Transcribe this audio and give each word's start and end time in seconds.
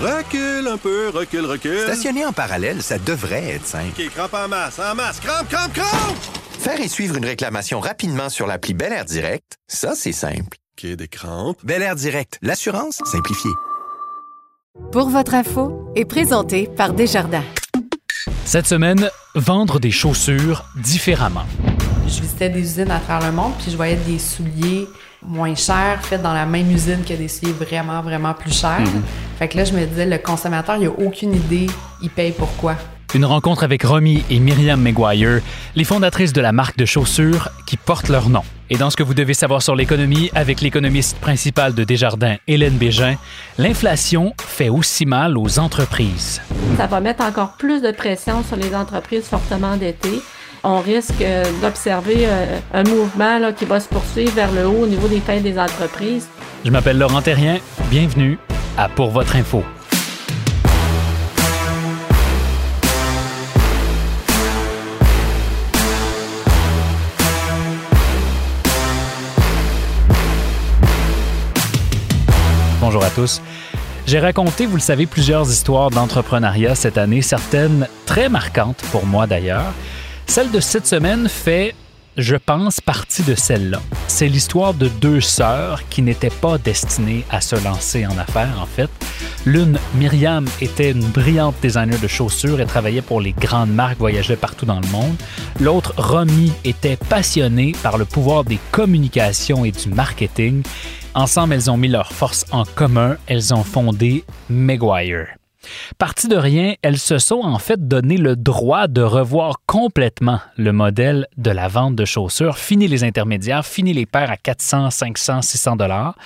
Recule 0.00 0.68
un 0.68 0.76
peu, 0.76 1.08
recule, 1.08 1.44
recule. 1.44 1.80
Stationner 1.80 2.24
en 2.24 2.32
parallèle, 2.32 2.82
ça 2.84 2.98
devrait 2.98 3.54
être 3.54 3.66
simple. 3.66 4.00
OK, 4.00 4.08
crampe 4.10 4.34
en 4.34 4.46
masse, 4.46 4.78
en 4.78 4.94
masse, 4.94 5.18
crampe, 5.18 5.48
crampe, 5.48 5.72
crampe! 5.72 6.16
Faire 6.60 6.80
et 6.80 6.86
suivre 6.86 7.16
une 7.16 7.24
réclamation 7.24 7.80
rapidement 7.80 8.28
sur 8.28 8.46
l'appli 8.46 8.74
Bel 8.74 8.92
Air 8.92 9.04
Direct, 9.04 9.56
ça, 9.66 9.94
c'est 9.96 10.12
simple. 10.12 10.56
OK, 10.78 10.86
des 10.86 11.08
crampes. 11.08 11.58
Bel 11.64 11.82
Air 11.82 11.96
Direct, 11.96 12.38
l'assurance 12.42 13.00
simplifiée. 13.06 13.50
Pour 14.92 15.08
votre 15.08 15.34
info 15.34 15.90
est 15.96 16.04
présenté 16.04 16.68
par 16.68 16.92
Desjardins. 16.92 17.44
Cette 18.44 18.68
semaine, 18.68 19.10
vendre 19.34 19.80
des 19.80 19.90
chaussures 19.90 20.64
différemment. 20.76 21.46
Je 22.06 22.22
visitais 22.22 22.50
des 22.50 22.60
usines 22.60 22.90
à 22.92 23.00
travers 23.00 23.30
le 23.30 23.36
monde, 23.36 23.52
puis 23.58 23.72
je 23.72 23.76
voyais 23.76 23.96
des 23.96 24.20
souliers 24.20 24.86
moins 25.22 25.54
chers 25.54 26.00
faits 26.02 26.22
dans 26.22 26.32
la 26.32 26.46
même 26.46 26.70
usine 26.70 27.04
que 27.06 27.14
des 27.14 27.28
souliers 27.28 27.52
vraiment, 27.52 28.02
vraiment 28.02 28.34
plus 28.34 28.52
chers. 28.52 28.82
Fait 29.38 29.48
que 29.48 29.56
là, 29.56 29.64
je 29.64 29.72
me 29.72 29.84
disais, 29.84 30.06
le 30.06 30.18
consommateur, 30.18 30.76
il 30.76 30.86
a 30.86 30.90
aucune 30.90 31.34
idée, 31.34 31.66
il 32.02 32.10
paye 32.10 32.32
pourquoi. 32.32 32.76
Une 33.14 33.24
rencontre 33.24 33.64
avec 33.64 33.84
Romy 33.84 34.22
et 34.28 34.38
Myriam 34.38 34.80
Maguire, 34.80 35.40
les 35.74 35.84
fondatrices 35.84 36.34
de 36.34 36.42
la 36.42 36.52
marque 36.52 36.76
de 36.76 36.84
chaussures 36.84 37.48
qui 37.66 37.78
porte 37.78 38.10
leur 38.10 38.28
nom. 38.28 38.42
Et 38.68 38.76
dans 38.76 38.90
ce 38.90 38.96
que 38.98 39.02
vous 39.02 39.14
devez 39.14 39.32
savoir 39.32 39.62
sur 39.62 39.74
l'économie, 39.74 40.30
avec 40.34 40.60
l'économiste 40.60 41.16
principal 41.18 41.74
de 41.74 41.84
Desjardins, 41.84 42.36
Hélène 42.46 42.76
Bégin, 42.76 43.16
l'inflation 43.56 44.34
fait 44.38 44.68
aussi 44.68 45.06
mal 45.06 45.38
aux 45.38 45.58
entreprises. 45.58 46.42
Ça 46.76 46.86
va 46.86 47.00
mettre 47.00 47.24
encore 47.24 47.54
plus 47.56 47.80
de 47.80 47.92
pression 47.92 48.44
sur 48.44 48.56
les 48.56 48.74
entreprises 48.74 49.24
fortement 49.24 49.68
endettées. 49.68 50.20
On 50.64 50.80
risque 50.80 51.20
euh, 51.20 51.44
d'observer 51.62 52.26
euh, 52.26 52.58
un 52.74 52.82
mouvement 52.82 53.38
là, 53.38 53.52
qui 53.52 53.64
va 53.64 53.78
se 53.78 53.88
poursuivre 53.88 54.32
vers 54.32 54.50
le 54.50 54.66
haut 54.66 54.82
au 54.82 54.86
niveau 54.86 55.06
des 55.06 55.20
fins 55.20 55.40
des 55.40 55.56
entreprises. 55.56 56.28
Je 56.64 56.70
m'appelle 56.70 56.98
Laurent 56.98 57.22
Terrien, 57.22 57.58
bienvenue 57.90 58.38
à 58.76 58.88
Pour 58.88 59.10
votre 59.10 59.36
info. 59.36 59.62
Bonjour 72.80 73.04
à 73.04 73.10
tous. 73.10 73.40
J'ai 74.06 74.18
raconté, 74.18 74.66
vous 74.66 74.76
le 74.76 74.80
savez, 74.80 75.06
plusieurs 75.06 75.48
histoires 75.50 75.90
d'entrepreneuriat 75.90 76.74
cette 76.74 76.98
année, 76.98 77.22
certaines 77.22 77.86
très 78.06 78.28
marquantes 78.28 78.82
pour 78.90 79.06
moi 79.06 79.26
d'ailleurs. 79.26 79.74
Celle 80.28 80.50
de 80.50 80.60
cette 80.60 80.86
semaine 80.86 81.26
fait, 81.26 81.74
je 82.18 82.36
pense, 82.36 82.82
partie 82.82 83.22
de 83.22 83.34
celle-là. 83.34 83.80
C'est 84.08 84.28
l'histoire 84.28 84.74
de 84.74 84.86
deux 84.86 85.22
sœurs 85.22 85.88
qui 85.88 86.02
n'étaient 86.02 86.28
pas 86.28 86.58
destinées 86.58 87.24
à 87.30 87.40
se 87.40 87.56
lancer 87.64 88.06
en 88.06 88.16
affaires, 88.18 88.60
en 88.60 88.66
fait. 88.66 88.90
L'une, 89.46 89.78
Myriam, 89.94 90.44
était 90.60 90.90
une 90.90 91.06
brillante 91.06 91.56
designer 91.62 91.98
de 91.98 92.06
chaussures 92.06 92.60
et 92.60 92.66
travaillait 92.66 93.02
pour 93.02 93.22
les 93.22 93.32
grandes 93.32 93.72
marques, 93.72 93.98
voyageait 93.98 94.36
partout 94.36 94.66
dans 94.66 94.80
le 94.80 94.88
monde. 94.88 95.16
L'autre, 95.60 95.94
Romy, 95.96 96.52
était 96.62 96.98
passionnée 96.98 97.72
par 97.82 97.96
le 97.96 98.04
pouvoir 98.04 98.44
des 98.44 98.58
communications 98.70 99.64
et 99.64 99.72
du 99.72 99.88
marketing. 99.88 100.62
Ensemble, 101.14 101.54
elles 101.54 101.70
ont 101.70 101.78
mis 101.78 101.88
leurs 101.88 102.12
forces 102.12 102.44
en 102.52 102.64
commun. 102.64 103.16
Elles 103.26 103.54
ont 103.54 103.64
fondé 103.64 104.24
Maguire. 104.50 105.28
Parties 105.98 106.28
de 106.28 106.36
rien, 106.36 106.74
elles 106.82 106.98
se 106.98 107.18
sont 107.18 107.40
en 107.42 107.58
fait 107.58 107.88
donné 107.88 108.16
le 108.16 108.36
droit 108.36 108.86
de 108.86 109.02
revoir 109.02 109.56
complètement 109.66 110.40
le 110.56 110.72
modèle 110.72 111.26
de 111.36 111.50
la 111.50 111.68
vente 111.68 111.96
de 111.96 112.04
chaussures. 112.04 112.58
Fini 112.58 112.86
les 112.86 113.04
intermédiaires, 113.04 113.66
fini 113.66 113.92
les 113.92 114.06
paires 114.06 114.30
à 114.30 114.36
400, 114.36 114.90
500, 114.90 115.42
600 115.42 115.76
dollars. 115.76 116.16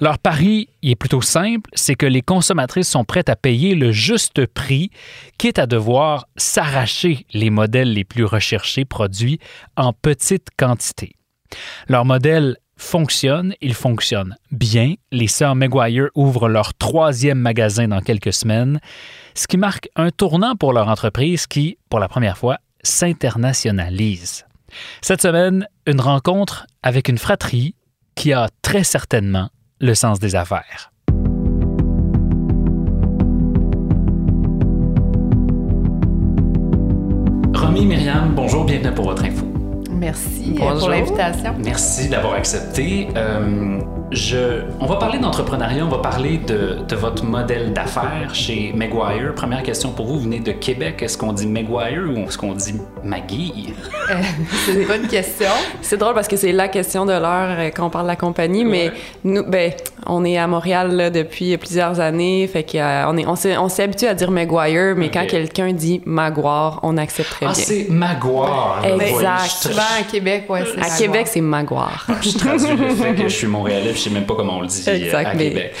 Leur 0.00 0.18
pari 0.18 0.68
est 0.82 0.94
plutôt 0.94 1.22
simple, 1.22 1.68
c'est 1.74 1.96
que 1.96 2.06
les 2.06 2.22
consommatrices 2.22 2.88
sont 2.88 3.04
prêtes 3.04 3.28
à 3.28 3.36
payer 3.36 3.74
le 3.74 3.90
juste 3.90 4.46
prix, 4.46 4.90
quitte 5.38 5.58
à 5.58 5.66
devoir 5.66 6.28
s'arracher 6.36 7.26
les 7.32 7.50
modèles 7.50 7.92
les 7.92 8.04
plus 8.04 8.24
recherchés 8.24 8.84
produits 8.84 9.40
en 9.76 9.92
petite 9.92 10.48
quantité. 10.56 11.16
Leur 11.88 12.04
modèle 12.04 12.58
fonctionne, 12.78 13.54
il 13.60 13.74
fonctionne 13.74 14.36
bien. 14.50 14.94
Les 15.12 15.26
sœurs 15.26 15.54
Maguire 15.54 16.08
ouvrent 16.14 16.48
leur 16.48 16.72
troisième 16.74 17.38
magasin 17.38 17.88
dans 17.88 18.00
quelques 18.00 18.32
semaines, 18.32 18.80
ce 19.34 19.46
qui 19.46 19.58
marque 19.58 19.90
un 19.96 20.10
tournant 20.10 20.54
pour 20.56 20.72
leur 20.72 20.88
entreprise 20.88 21.46
qui, 21.46 21.76
pour 21.90 21.98
la 21.98 22.08
première 22.08 22.38
fois, 22.38 22.58
s'internationalise. 22.82 24.46
Cette 25.02 25.20
semaine, 25.20 25.66
une 25.86 26.00
rencontre 26.00 26.66
avec 26.82 27.08
une 27.08 27.18
fratrie 27.18 27.74
qui 28.14 28.32
a 28.32 28.48
très 28.62 28.84
certainement 28.84 29.50
le 29.80 29.94
sens 29.94 30.18
des 30.18 30.34
affaires. 30.34 30.92
Romy, 37.54 37.86
Myriam, 37.86 38.34
bonjour, 38.34 38.64
bienvenue 38.64 38.94
pour 38.94 39.06
votre 39.06 39.24
info. 39.24 39.47
Merci 39.98 40.52
euh, 40.54 40.58
Bonjour. 40.58 40.78
pour 40.80 40.88
l'invitation. 40.90 41.54
Merci 41.64 42.08
d'avoir 42.08 42.34
accepté. 42.34 43.08
Euh, 43.16 43.78
je, 44.10 44.62
on 44.80 44.86
va 44.86 44.96
parler 44.96 45.18
d'entrepreneuriat, 45.18 45.84
on 45.84 45.88
va 45.90 45.98
parler 45.98 46.38
de, 46.38 46.78
de 46.88 46.96
votre 46.96 47.24
modèle 47.24 47.72
d'affaires 47.74 48.30
chez 48.34 48.72
Maguire. 48.74 49.34
Première 49.36 49.62
question 49.62 49.90
pour 49.90 50.06
vous, 50.06 50.14
vous 50.14 50.20
venez 50.20 50.40
de 50.40 50.52
Québec. 50.52 51.02
Est-ce 51.02 51.18
qu'on 51.18 51.32
dit 51.34 51.46
Maguire 51.46 52.04
ou 52.08 52.20
est-ce 52.20 52.38
qu'on 52.38 52.54
dit 52.54 52.74
Magui? 53.04 53.74
Euh, 54.10 54.14
c'est 54.66 54.72
une 54.72 54.86
bonne 54.86 55.06
question. 55.08 55.50
C'est 55.82 55.98
drôle 55.98 56.14
parce 56.14 56.28
que 56.28 56.36
c'est 56.36 56.52
la 56.52 56.68
question 56.68 57.04
de 57.04 57.12
l'heure 57.12 57.56
euh, 57.58 57.70
quand 57.74 57.86
on 57.86 57.90
parle 57.90 58.06
de 58.06 58.10
la 58.10 58.16
compagnie, 58.16 58.64
mais 58.64 58.78
Ouais. 58.88 58.92
nous, 59.24 59.42
ben, 59.44 59.72
on 60.06 60.24
est 60.24 60.38
à 60.38 60.46
Montréal 60.46 60.92
là, 60.94 61.10
depuis 61.10 61.56
plusieurs 61.58 62.00
années, 62.00 62.46
fait 62.46 62.62
qu'on 62.64 63.16
est, 63.18 63.26
on 63.26 63.34
s'est, 63.36 63.58
on 63.58 63.68
s'est 63.68 63.82
habitué 63.82 64.06
à 64.08 64.14
dire 64.14 64.30
Maguire, 64.30 64.94
mais 64.96 65.10
quand 65.10 65.26
quelqu'un 65.26 65.72
dit 65.72 66.00
Maguire, 66.06 66.78
on 66.82 66.96
accepte 66.96 67.28
très 67.30 67.46
Ah, 67.46 67.52
bien. 67.52 67.62
c'est 67.62 67.86
Maguire. 67.90 68.80
Exact. 68.84 69.68
À 69.98 70.02
Québec, 70.02 70.44
ouais, 70.48 70.64
c'est 70.66 70.80
À 70.82 70.96
Québec, 70.96 71.26
c'est 71.28 71.40
Maguire. 71.40 72.06
je 72.20 72.36
traduis 72.36 72.76
le 72.76 72.88
fait 72.94 73.14
que 73.14 73.22
je 73.28 73.34
suis 73.34 73.46
montréalais, 73.46 73.92
je 73.94 73.98
sais 73.98 74.10
même 74.10 74.26
pas 74.26 74.34
comment 74.34 74.58
on 74.58 74.60
le 74.60 74.66
dit 74.66 74.84
euh, 74.88 74.94
Exact, 74.94 75.26
à 75.28 75.34
mais- 75.34 75.48
Québec. 75.48 75.74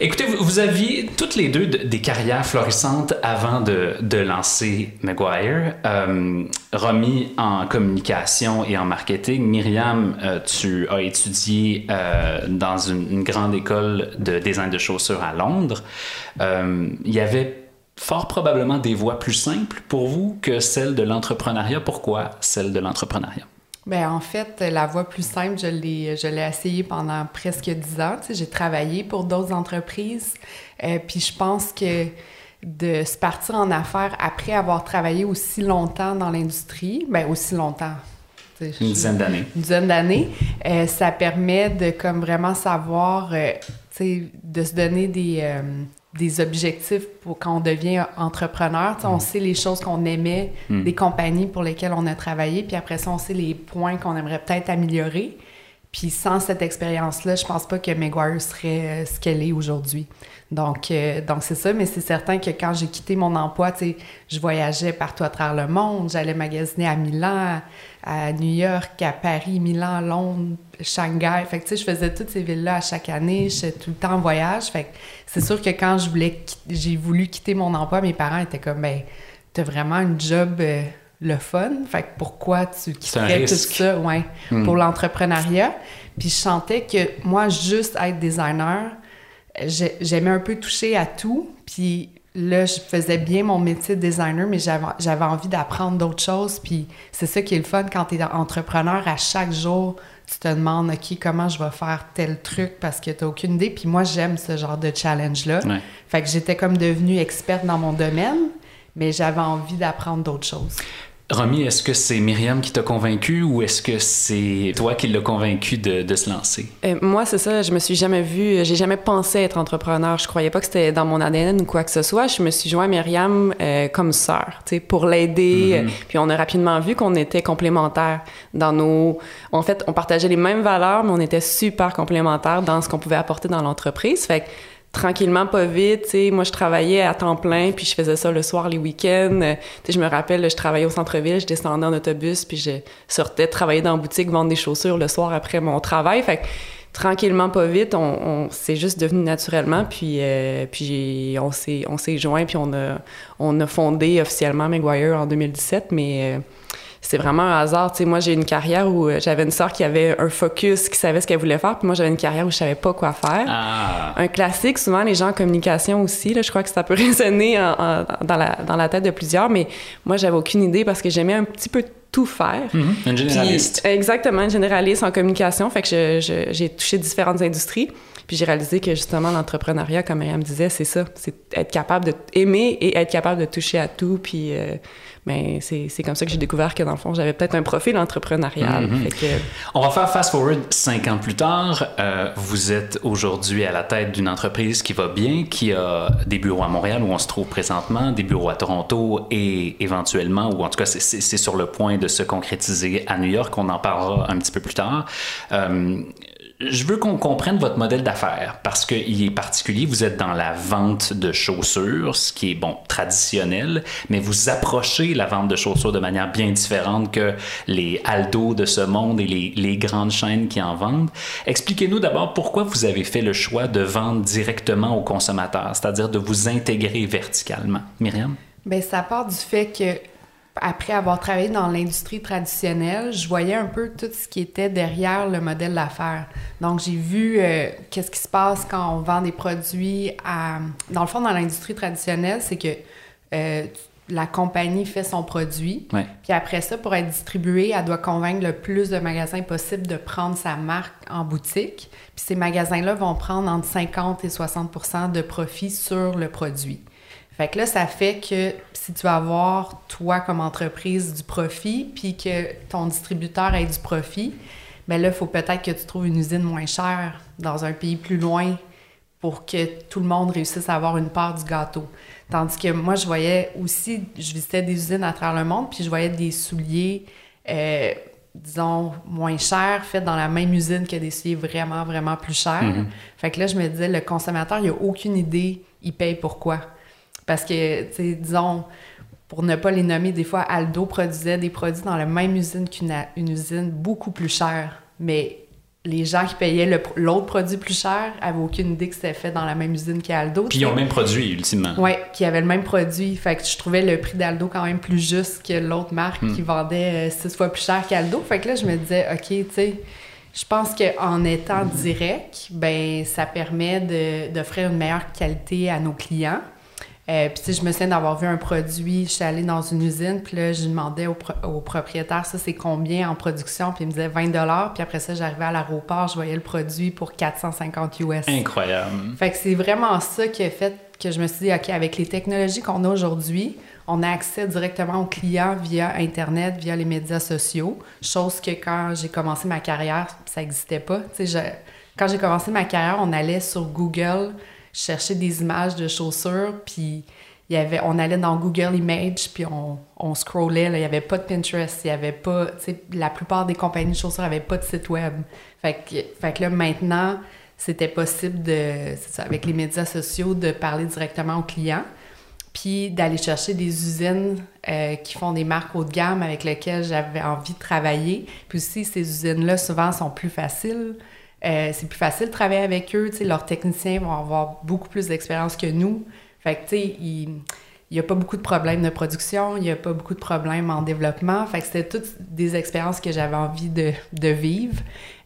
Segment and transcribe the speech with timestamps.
[0.00, 4.90] Écoutez, vous, vous aviez toutes les deux de- des carrières florissantes avant de, de lancer
[5.02, 5.74] Maguire.
[5.86, 9.44] Euh, Romy en communication et en marketing.
[9.46, 15.22] Myriam, euh, tu as étudié euh, dans une, une grande école de design de chaussures
[15.22, 15.82] à Londres.
[16.40, 17.58] Euh, Il y avait
[17.98, 21.80] fort probablement des voies plus simples pour vous que celle de l'entrepreneuriat.
[21.80, 23.44] Pourquoi celle de l'entrepreneuriat?
[23.84, 28.00] Ben, en fait, la voie plus simple, je l'ai, je l'ai essayé pendant presque dix
[28.00, 28.16] ans.
[28.20, 30.34] Tu sais, j'ai travaillé pour d'autres entreprises.
[30.84, 32.06] Euh, puis je pense que
[32.62, 37.94] de se partir en affaires après avoir travaillé aussi longtemps dans l'industrie, ben aussi longtemps.
[38.56, 39.44] tu sais, Une dizaine d'années.
[39.56, 40.28] une dizaine d'années,
[40.64, 43.50] euh, ça permet de comme vraiment savoir, euh,
[43.90, 45.60] tu sais, de se donner des,
[46.14, 48.96] des objectifs pour quand on devient entrepreneur.
[49.04, 50.84] On sait les choses qu'on aimait, Mm.
[50.84, 54.16] des compagnies pour lesquelles on a travaillé, puis après ça, on sait les points qu'on
[54.16, 55.36] aimerait peut-être améliorer.
[55.90, 60.06] Puis sans cette expérience-là, je pense pas que Maguire serait euh, ce qu'elle est aujourd'hui.
[60.50, 63.72] Donc, euh, donc c'est ça, mais c'est certain que quand j'ai quitté mon emploi,
[64.28, 66.10] je voyageais partout à travers le monde.
[66.10, 67.60] J'allais magasiner à Milan,
[68.04, 71.44] à New York, à Paris, Milan, Londres, Shanghai.
[71.48, 73.48] Fait que, tu sais, je faisais toutes ces villes-là à chaque année.
[73.48, 74.64] J'étais tout le temps en voyage.
[74.64, 74.88] Fait que
[75.26, 78.80] c'est sûr que quand je voulais, j'ai voulu quitter mon emploi, mes parents étaient comme,
[78.82, 79.00] ben,
[79.52, 80.82] t'as vraiment un job euh,
[81.20, 81.70] le fun.
[81.88, 84.64] Fait que pourquoi tu quitterais tout ça, ouais, Hmm.
[84.64, 85.72] pour l'entrepreneuriat?
[86.18, 88.90] Puis je sentais que moi, juste être designer,
[89.64, 91.50] j'ai- j'aimais un peu toucher à tout.
[91.66, 96.58] Puis là, je faisais bien mon métier de designer, mais j'avais envie d'apprendre d'autres choses.
[96.58, 99.06] Puis c'est ça qui est le fun quand tu es entrepreneur.
[99.06, 99.96] À chaque jour,
[100.26, 103.54] tu te demandes, OK, comment je vais faire tel truc parce que tu n'as aucune
[103.54, 103.70] idée.
[103.70, 105.60] Puis moi, j'aime ce genre de challenge-là.
[105.66, 105.80] Ouais.
[106.08, 108.48] Fait que j'étais comme devenue experte dans mon domaine,
[108.96, 110.76] mais j'avais envie d'apprendre d'autres choses.
[111.32, 115.20] Romy, est-ce que c'est Myriam qui t'a convaincu ou est-ce que c'est toi qui l'as
[115.20, 116.66] convaincu de, de se lancer?
[116.84, 117.62] Euh, moi, c'est ça.
[117.62, 120.18] Je me suis jamais vue, j'ai jamais pensé être entrepreneur.
[120.18, 122.26] Je croyais pas que c'était dans mon ADN ou quoi que ce soit.
[122.26, 125.80] Je me suis joint à Myriam euh, comme sœur, tu sais, pour l'aider.
[125.82, 125.88] Mhm.
[125.88, 128.20] Euh, Puis on a rapidement vu qu'on était complémentaires
[128.52, 129.18] dans nos.
[129.52, 132.98] En fait, on partageait les mêmes valeurs, mais on était super complémentaires dans ce qu'on
[132.98, 134.26] pouvait apporter dans l'entreprise.
[134.26, 134.46] Fait que
[134.92, 138.42] tranquillement, pas vite, tu moi je travaillais à temps plein, puis je faisais ça le
[138.42, 139.40] soir, les week-ends.
[139.42, 139.54] Euh,
[139.88, 142.72] je me rappelle, je travaillais au centre-ville, je descendais en autobus, puis je
[143.08, 146.22] sortais travailler dans la boutique, vendre des chaussures le soir après mon travail.
[146.22, 146.42] Fait que
[146.92, 152.44] tranquillement, pas vite, on, on c'est juste devenu naturellement, puis euh, puis on s'est joints,
[152.44, 152.98] puis on a
[153.38, 156.38] on a fondé officiellement Maguire en 2017, mais euh,
[157.04, 157.90] c'est vraiment un hasard.
[157.92, 160.88] Tu sais, moi, j'ai une carrière où euh, j'avais une sœur qui avait un focus,
[160.88, 162.92] qui savait ce qu'elle voulait faire, puis moi, j'avais une carrière où je savais pas
[162.94, 163.44] quoi faire.
[163.48, 164.14] Ah!
[164.16, 167.60] Un classique, souvent les gens en communication aussi, là, je crois que ça peut résonner
[167.60, 169.66] en- en- dans, la, dans la tête de plusieurs, mais
[170.06, 172.62] moi, j'avais aucune idée parce que j'aimais un petit peu tout faire.
[172.72, 173.80] Mhm, Une Puis- généraliste.
[173.84, 175.68] exactement, une généraliste en communication.
[175.70, 176.20] Fait que
[176.50, 177.90] j'ai touché différentes industries.
[178.28, 181.04] Puis j'ai réalisé que justement, l'entrepreneuriat, comme Myriam disait, c'est ça.
[181.16, 184.20] C'est être capable de aimer et être capable de toucher à tout.
[184.22, 184.74] Puis euh,
[185.24, 187.96] ben, c'est comme ça que j'ai découvert que dans le fond, j'avais peut-être un profil
[187.96, 188.88] entrepreneurial.
[188.88, 189.08] Mhm.
[189.08, 189.26] Que,
[189.72, 191.86] On va faire fast forward cinq ans plus tard.
[192.00, 196.38] Euh, vous êtes aujourd'hui à la tête d'une entreprise qui va bien, qui a des
[196.38, 200.64] bureaux à Montréal où on se trouve présentement, des bureaux à Toronto et éventuellement, ou
[200.64, 203.56] en tout cas c'est sur le point de se concrétiser à New York.
[203.56, 205.06] On en parlera un petit peu plus tard.
[205.52, 206.02] Euh,
[206.68, 209.86] je veux qu'on comprenne votre modèle d'affaires parce qu'il est particulier.
[209.86, 215.14] Vous êtes dans la vente de chaussures, ce qui est bon traditionnel, mais vous approchez
[215.14, 217.34] la vente de chaussures de manière bien différente que
[217.66, 221.10] les Aldo de ce monde et les, grandes chaînes qui en vendent.
[221.46, 226.18] Expliquez-nous d'abord pourquoi vous avez fait le choix de vendre directement aux consommateurs, c'est-à-dire de
[226.18, 227.80] vous intégrer verticalement.
[228.00, 228.36] Myriam?
[228.64, 230.11] Bien, ça part du fait que
[230.56, 235.28] après avoir travaillé dans l'industrie traditionnelle, je voyais un peu tout ce qui était derrière
[235.28, 236.26] le modèle d'affaires.
[236.60, 240.58] Donc, j'ai vu euh, qu'est-ce qui se passe quand on vend des produits à...
[240.90, 242.68] Dans le fond, dans l'industrie traditionnelle, c'est que
[243.34, 243.64] euh,
[244.08, 246.06] la compagnie fait son produit, Ouais.
[246.22, 249.96] puis après ça, pour être distribué, elle doit convaincre le plus de magasins possible de
[249.96, 251.88] prendre sa marque en boutique.
[252.14, 256.80] Puis ces magasins-là vont prendre entre 50 et 60% de profit sur le produit.
[257.42, 261.90] Fait que là, ça fait que si tu vas avoir, toi, comme entreprise, du profit,
[261.92, 264.32] puis que ton distributeur ait du profit,
[264.86, 267.96] bien là, il faut peut-être que tu trouves une usine moins chère dans un pays
[267.96, 268.56] plus loin
[269.18, 271.88] pour que tout le monde réussisse à avoir une part du gâteau.
[272.30, 275.82] Tandis que moi, je voyais aussi, je visitais des usines à travers le monde, puis
[275.82, 277.06] je voyais des souliers,
[277.50, 277.92] euh,
[278.36, 282.62] disons, moins chers, faits dans la même usine que des souliers vraiment, vraiment plus chers.
[282.62, 282.86] Mhm.
[283.16, 286.60] Fait que là, je me disais, le consommateur, il n'a aucune idée, il paye pourquoi.
[287.26, 288.64] Parce que, tu sais, disons,
[289.28, 292.68] pour ne pas les nommer, des fois, Aldo produisait des produits dans la même usine
[292.68, 294.82] qu'une une usine beaucoup plus chère.
[295.00, 295.38] Mais
[295.84, 299.44] les gens qui payaient l'autre produit plus cher avaient aucune idée que c'était fait dans
[299.44, 300.44] la même usine qu'Aldo.
[300.44, 301.74] Puis ils ont le même produit, ultimement.
[301.78, 303.16] Oui, qui avait le même produit.
[303.16, 306.34] Fait que je trouvais le prix d'Aldo quand même plus juste que l'autre marque Hmm.
[306.34, 308.22] qui vendait euh, six fois plus cher qu'Aldo.
[308.28, 309.74] Fait que là, je me disais, OK, tu sais,
[310.34, 316.40] je pense qu'en étant direct, ben ça permet d'offrir une meilleure qualité à nos clients.
[317.08, 319.60] Euh, puis, tu sais, je me souviens d'avoir vu un produit, je suis allée dans
[319.60, 323.72] une usine, puis là, je demandais au, pro- au propriétaire, ça, c'est combien en production?
[323.72, 324.30] Puis il me disait 20
[324.74, 328.28] Puis après ça, j'arrivais à l'aéroport, je voyais le produit pour 450 US.
[328.28, 329.16] Incroyable.
[329.18, 331.96] Fait que c'est vraiment ça qui a fait que je me suis dit, OK, avec
[331.96, 333.56] les technologies qu'on a aujourd'hui,
[333.88, 338.92] on a accès directement aux clients via Internet, via les médias sociaux, chose que quand
[338.94, 341.00] j'ai commencé ma carrière, ça n'existait pas.
[341.16, 344.34] Tu sais, je- quand j'ai commencé ma carrière, on allait sur Google
[344.72, 347.04] chercher des images de chaussures, puis
[347.50, 350.78] il y avait, on allait dans Google Images, puis on, on scrollait, là.
[350.78, 352.46] il n'y avait pas de Pinterest, il y avait pas,
[352.92, 355.12] la plupart des compagnies de chaussures n'avaient pas de site web.
[355.60, 357.18] Fait que, fait que là, maintenant,
[357.58, 361.84] c'était possible de, avec les médias sociaux, de parler directement aux clients,
[362.52, 366.84] puis d'aller chercher des usines euh, qui font des marques haut de gamme avec lesquelles
[366.84, 368.26] j'avais envie de travailler.
[368.48, 370.96] Puis aussi, ces usines-là, souvent, sont plus faciles.
[371.44, 373.10] Euh, c'est plus facile de travailler avec eux.
[373.10, 376.04] Tu sais, leurs techniciens vont avoir beaucoup plus d'expérience que nous.
[376.40, 377.42] Fait que, tu sais, il
[377.90, 380.70] n'y a pas beaucoup de problèmes de production, il n'y a pas beaucoup de problèmes
[380.70, 381.46] en développement.
[381.46, 384.80] Fait que c'était toutes des expériences que j'avais envie de, de vivre.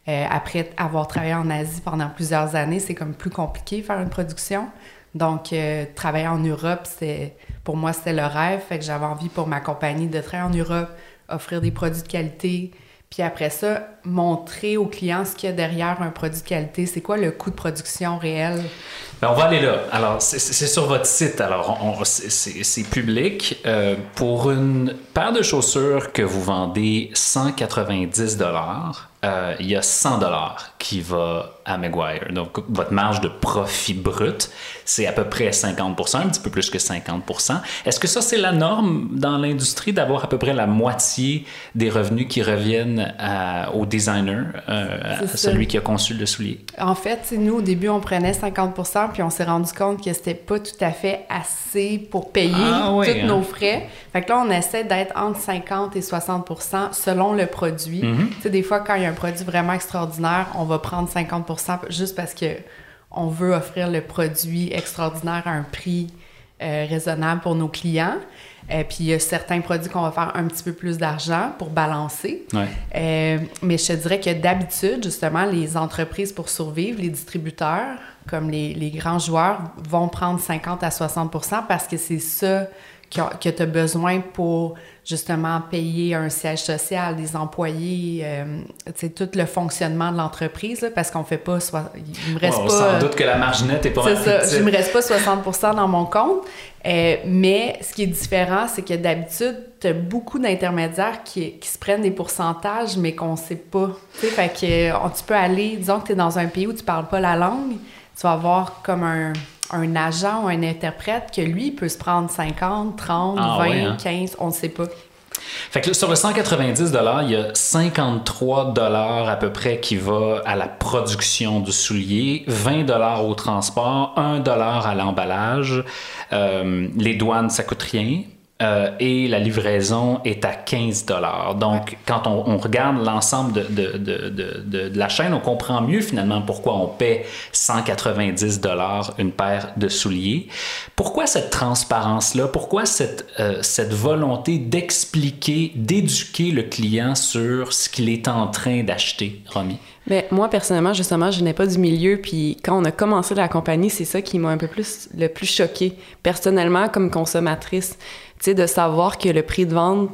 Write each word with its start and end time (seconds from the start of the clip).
Euh, 0.09 0.25
après 0.31 0.71
avoir 0.77 1.09
travaillé 1.09 1.35
en 1.35 1.51
Asie 1.51 1.81
pendant 1.81 2.09
plusieurs 2.09 2.55
années, 2.55 2.79
c'est 2.81 2.95
comme 2.95 3.15
plus 3.15 3.31
compliqué 3.31 3.83
faire 3.83 4.01
une 4.01 4.09
production. 4.09 4.69
Donc, 5.15 5.53
euh, 5.53 5.85
travailler 5.95 6.29
en 6.29 6.39
Europe, 6.39 6.81
c'est 6.85 7.37
pour 7.65 7.77
moi, 7.77 7.93
c'était 7.93 8.13
le 8.13 8.25
rêve. 8.25 8.61
Fait 8.61 8.79
que 8.79 8.85
j'avais 8.85 9.07
envie 9.07 9.29
pour 9.29 9.47
ma 9.47 9.61
compagnie 9.61 10.07
de 10.07 10.21
travailler 10.21 10.55
en 10.55 10.57
Europe, 10.57 10.91
offrir 11.29 11.61
des 11.61 11.71
produits 11.71 12.03
de 12.03 12.09
qualité, 12.09 12.71
Puis 13.11 13.23
après 13.23 13.51
ça, 13.51 13.89
montrer 14.05 14.77
aux 14.77 14.87
clients 14.87 15.25
ce 15.25 15.37
qu'il 15.37 15.49
y 15.49 15.53
a 15.53 15.55
derrière 15.57 16.03
un 16.03 16.11
produit 16.11 16.41
de 16.41 16.47
qualité. 16.47 16.87
C'est 16.87 17.01
quoi 17.01 17.17
le 17.17 17.31
coût 17.31 17.51
de 17.51 17.55
production 17.55 18.19
réel? 18.19 18.63
Ben, 19.23 19.29
on 19.31 19.35
va 19.35 19.45
aller 19.45 19.61
là. 19.61 19.77
Alors, 19.93 20.21
c'est- 20.21 20.39
sur 20.67 20.87
votre 20.87 21.07
site. 21.07 21.41
Alors, 21.41 21.79
c'est 22.05 22.83
public. 22.91 23.59
Euh, 23.65 23.95
pour 24.17 24.51
une 24.51 24.95
paire 25.15 25.33
de 25.33 25.41
chaussures 25.43 26.13
que 26.13 26.23
vous 26.23 26.43
vendez 26.43 27.11
190 27.15 28.37
euh, 29.25 29.55
il 29.61 29.67
y 29.71 29.77
a 29.77 29.83
100 29.83 30.19
dollars 30.19 30.73
qui 30.79 31.01
va 31.01 31.53
à 31.65 31.79
Maguire. 31.79 32.29
Donc, 32.31 32.59
votre 32.69 32.93
marge 32.93 33.21
de 33.21 33.29
profit 33.29 33.95
brut, 33.95 34.51
c'est 34.85 35.07
à 35.09 35.13
peu 35.13 35.25
près 35.25 35.51
50 35.51 36.15
un 36.15 36.29
petit 36.29 36.39
peu 36.41 36.49
plus 36.51 36.71
que 36.71 36.79
50 36.79 37.25
Est-ce 37.85 37.99
que 37.99 38.07
ça, 38.07 38.21
c'est 38.23 38.37
la 38.37 38.53
norme 38.53 39.09
dans 39.13 39.37
l'industrie 39.37 39.93
d'avoir 39.93 40.23
à 40.25 40.29
peu 40.29 40.39
près 40.39 40.53
la 40.53 40.67
moitié 40.69 41.45
des 41.75 41.91
revenus 41.91 42.29
qui 42.29 42.41
reviennent 42.43 43.13
à- 43.19 43.73
au 43.75 43.85
designer, 43.85 44.45
euh, 44.69 45.23
à 45.25 45.27
ça. 45.27 45.37
celui 45.37 45.67
qui 45.67 45.77
a 45.77 45.81
conçu 45.81 46.15
le 46.15 46.25
soulier? 46.25 46.61
En 46.79 46.95
fait, 46.95 47.33
nous, 47.37 47.57
au 47.57 47.63
début, 47.63 47.89
on 47.89 47.99
prenait 48.01 48.33
50% 48.33 49.09
puis 49.13 49.23
on 49.25 49.31
s'est 49.31 49.45
rendu 49.45 49.73
compte 49.73 50.05
que 50.05 50.13
c'était 50.13 50.35
pas 50.35 50.61
tout 50.61 50.71
à 50.81 50.93
fait 50.93 51.27
assez 51.29 51.99
pour 51.99 52.31
payer 52.31 52.55
Ah 52.57 52.93
oui, 52.93 53.07
tous 53.07 53.21
hein? 53.23 53.27
nos 53.27 53.43
frais. 53.43 53.89
Fait 54.13 54.23
que 54.23 54.29
là, 54.29 54.45
on 54.47 54.51
essaie 54.53 54.85
d'être 54.85 55.17
entre 55.17 55.41
50 55.41 55.97
et 55.97 56.01
60% 56.01 56.93
selon 56.93 57.33
le 57.33 57.47
produit. 57.47 58.03
Mhm. 58.05 58.29
Tu 58.37 58.43
sais, 58.43 58.51
des 58.51 58.63
fois, 58.63 58.81
quand 58.81 58.95
il 58.95 59.03
y 59.03 59.06
a 59.06 59.06
un 59.07 59.13
produit 59.13 59.45
vraiment 59.45 59.73
extraordinaire, 59.73 60.49
on 60.57 60.65
va 60.65 60.79
prendre 60.79 61.09
50% 61.09 61.91
juste 61.91 62.15
parce 62.15 62.35
que 62.35 62.47
on 63.11 63.29
veut 63.29 63.53
offrir 63.53 63.91
le 63.91 64.01
produit 64.01 64.73
extraordinaire 64.73 65.43
à 65.47 65.51
un 65.51 65.63
prix 65.63 66.09
euh, 66.63 66.87
raisonnable 66.89 67.41
pour 67.41 67.55
nos 67.55 67.69
clients. 67.69 68.17
Euh, 68.71 68.83
puis 68.83 68.97
il 69.01 69.07
y 69.07 69.13
a 69.13 69.19
certains 69.19 69.61
produits 69.61 69.89
qu'on 69.89 70.03
va 70.03 70.11
faire 70.11 70.33
un 70.35 70.45
petit 70.45 70.63
peu 70.63 70.73
plus 70.73 70.99
d'argent 70.99 71.53
pour 71.59 71.71
balancer. 71.71 72.47
Ouais. 72.53 72.67
Euh, 72.97 73.39
mais 73.63 73.79
je 73.79 73.87
te 73.87 73.93
dirais 73.93 74.21
que 74.21 74.33
d'habitude, 74.33 75.05
justement, 75.05 75.45
les 75.45 75.77
entreprises 75.77 76.33
pour 76.33 76.49
survivre, 76.49 77.01
les 77.01 77.11
distributeurs, 77.11 77.97
comme 78.29 78.51
les, 78.51 78.75
les 78.75 78.91
grands 78.91 79.21
joueurs, 79.21 79.61
vont 79.89 80.09
prendre 80.09 80.41
50 80.41 80.83
à 80.83 80.89
60% 80.89 81.67
parce 81.69 81.87
que 81.87 81.97
c'est 81.97 82.19
ça 82.19 82.67
que, 83.11 83.49
tu 83.49 83.63
as 83.63 83.67
besoin 83.67 84.21
pour 84.21 84.75
justement 85.05 85.61
payer 85.71 86.15
un 86.15 86.29
siège 86.29 86.63
social, 86.63 87.15
des 87.15 87.37
employés, 87.37 88.23
euh, 88.25 88.61
tu 88.87 88.93
sais, 88.97 89.09
tout 89.11 89.29
le 89.35 89.47
fonctionnement 89.47 90.11
de 90.11 90.17
l'entreprise, 90.17 90.91
parce 90.95 91.11
qu'on 91.11 91.23
fait 91.23 91.39
pas... 91.39 91.61
Soit, 91.61 91.93
il 91.97 92.35
me 92.35 92.39
reste 92.41 92.59
Ouais, 92.59 92.65
pas... 92.65 92.71
s'en 92.71 92.99
doute 92.99 93.15
que 93.15 93.23
la 93.25 93.37
marge 93.37 93.63
nette 93.65 93.87
est 93.87 93.91
pas 93.91 94.03
C'est 94.05 94.17
ça. 94.47 94.59
Je 94.59 94.63
me 94.63 94.71
reste 94.71 94.93
pas 94.93 95.03
60 95.03 95.45
dans 95.77 95.89
mon 95.89 96.07
compte. 96.07 96.43
Euh, 96.85 97.17
mais 97.25 97.79
ce 97.83 97.93
qui 97.95 98.03
est 98.05 98.09
différent, 98.09 98.67
c'est 98.73 98.83
que 98.83 98.95
d'habitude, 98.95 99.57
tu 99.81 99.89
as 99.89 99.93
beaucoup 99.93 100.39
d'intermédiaires 100.39 101.25
qui, 101.25 101.59
qui 101.59 101.69
se 101.69 101.79
prennent 101.79 102.03
des 102.03 102.11
pourcentages, 102.11 102.97
mais 102.97 103.15
qu'on 103.15 103.37
sait 103.37 103.57
pas. 103.57 103.91
Tu 104.21 104.27
fait 104.27 104.49
que 104.49 104.93
euh, 104.93 105.09
tu 105.17 105.25
peux 105.25 105.35
aller, 105.35 105.77
disons 105.77 106.01
que 106.01 106.07
tu 106.07 106.13
es 106.13 106.17
dans 106.17 106.39
un 106.39 106.47
pays 106.47 106.67
où 106.67 106.73
tu 106.73 106.85
parles 106.85 107.09
pas 107.09 107.21
la 107.21 107.37
langue, 107.37 107.73
tu 108.17 108.23
vas 108.23 108.33
avoir 108.33 108.83
comme 108.83 109.03
un, 109.03 109.33
un 109.71 109.97
agent 109.97 110.45
ou 110.45 110.49
un 110.49 110.63
interprète 110.63 111.31
que 111.35 111.41
lui, 111.41 111.71
peut 111.71 111.89
se 111.89 111.99
prendre 111.99 112.31
50, 112.31 112.97
30, 112.97 113.39
Ah 113.41 113.57
20, 113.59 113.69
ouais, 113.69 113.81
hein? 113.83 113.97
15, 114.03 114.37
on 114.39 114.49
ne 114.49 114.53
sait 114.53 114.69
pas. 114.69 114.85
Fait 115.71 115.81
que 115.81 115.89
là, 115.89 115.95
sur 115.95 116.09
le 116.09 116.17
190 116.17 116.93
il 117.25 117.31
y 117.31 117.37
a 117.37 117.55
53 117.55 118.75
à 119.29 119.37
peu 119.37 119.53
près 119.53 119.81
qui 119.81 119.97
va 119.97 120.43
à 120.45 120.57
la 120.57 120.67
production 120.67 121.61
du 121.61 121.73
soulier, 121.73 122.45
20 122.47 122.89
au 123.21 123.35
transport, 123.35 124.15
1 124.17 124.43
à 124.45 124.95
l'emballage. 124.95 125.85
Euh, 126.33 126.89
les 126.97 127.15
douanes, 127.15 127.51
ça 127.51 127.63
coûte 127.63 127.83
rien. 127.83 128.23
Euh, 128.63 128.91
et 129.01 129.29
la 129.29 129.39
livraison 129.39 130.21
est 130.25 130.43
à 130.47 130.55
15 130.55 131.05
Donc, 131.61 131.99
quand 132.07 132.27
on, 132.27 132.43
on 132.47 132.57
regarde 132.57 133.05
l'ensemble 133.05 133.53
de, 133.53 133.63
de, 133.65 133.99
de, 133.99 134.63
de- 134.65 134.99
la 134.99 135.11
chaîne, 135.11 135.35
on 135.35 135.41
comprend 135.41 135.83
mieux 135.83 136.01
finalement 136.01 136.41
pourquoi 136.41 136.75
on 136.77 136.87
paie 136.87 137.27
190 137.53 138.63
une 139.19 139.33
paire 139.33 139.73
de 139.77 139.89
souliers. 139.89 140.49
Pourquoi 140.95 141.27
cette 141.27 141.51
transparence-là? 141.51 142.49
Pourquoi 142.49 142.87
cette, 142.87 143.27
euh, 143.41 143.59
cette 143.61 143.93
volonté 143.93 144.59
d'expliquer, 144.59 145.73
d'éduquer 145.75 146.51
le 146.51 146.63
client 146.63 147.15
sur 147.15 147.75
ce 147.75 147.91
qu'il 147.91 148.09
est 148.09 148.27
en 148.27 148.47
train 148.47 148.83
d'acheter, 148.83 149.43
Romy? 149.53 149.77
Ben, 150.07 150.23
moi, 150.31 150.49
personnellement, 150.49 150.95
justement, 150.95 151.31
je 151.31 151.43
n'ai 151.43 151.53
pas 151.53 151.67
du 151.67 151.79
milieu. 151.79 152.19
Puis 152.23 152.57
quand 152.63 152.81
on 152.81 152.85
a 152.85 152.93
commencé 152.93 153.35
la 153.35 153.49
compagnie, 153.49 153.91
c'est 153.91 154.05
ça 154.05 154.23
qui 154.23 154.39
m'a 154.39 154.51
un 154.51 154.57
peu 154.57 154.69
plus, 154.69 155.09
le 155.17 155.27
plus 155.27 155.47
choqué 155.47 155.95
personnellement, 156.23 156.89
comme 156.89 157.11
consommatrice. 157.11 157.99
Sais, 158.47 158.55
de 158.55 158.67
savoir 158.67 159.19
que 159.19 159.29
le 159.29 159.43
prix 159.43 159.67
de 159.67 159.75
vente 159.75 160.11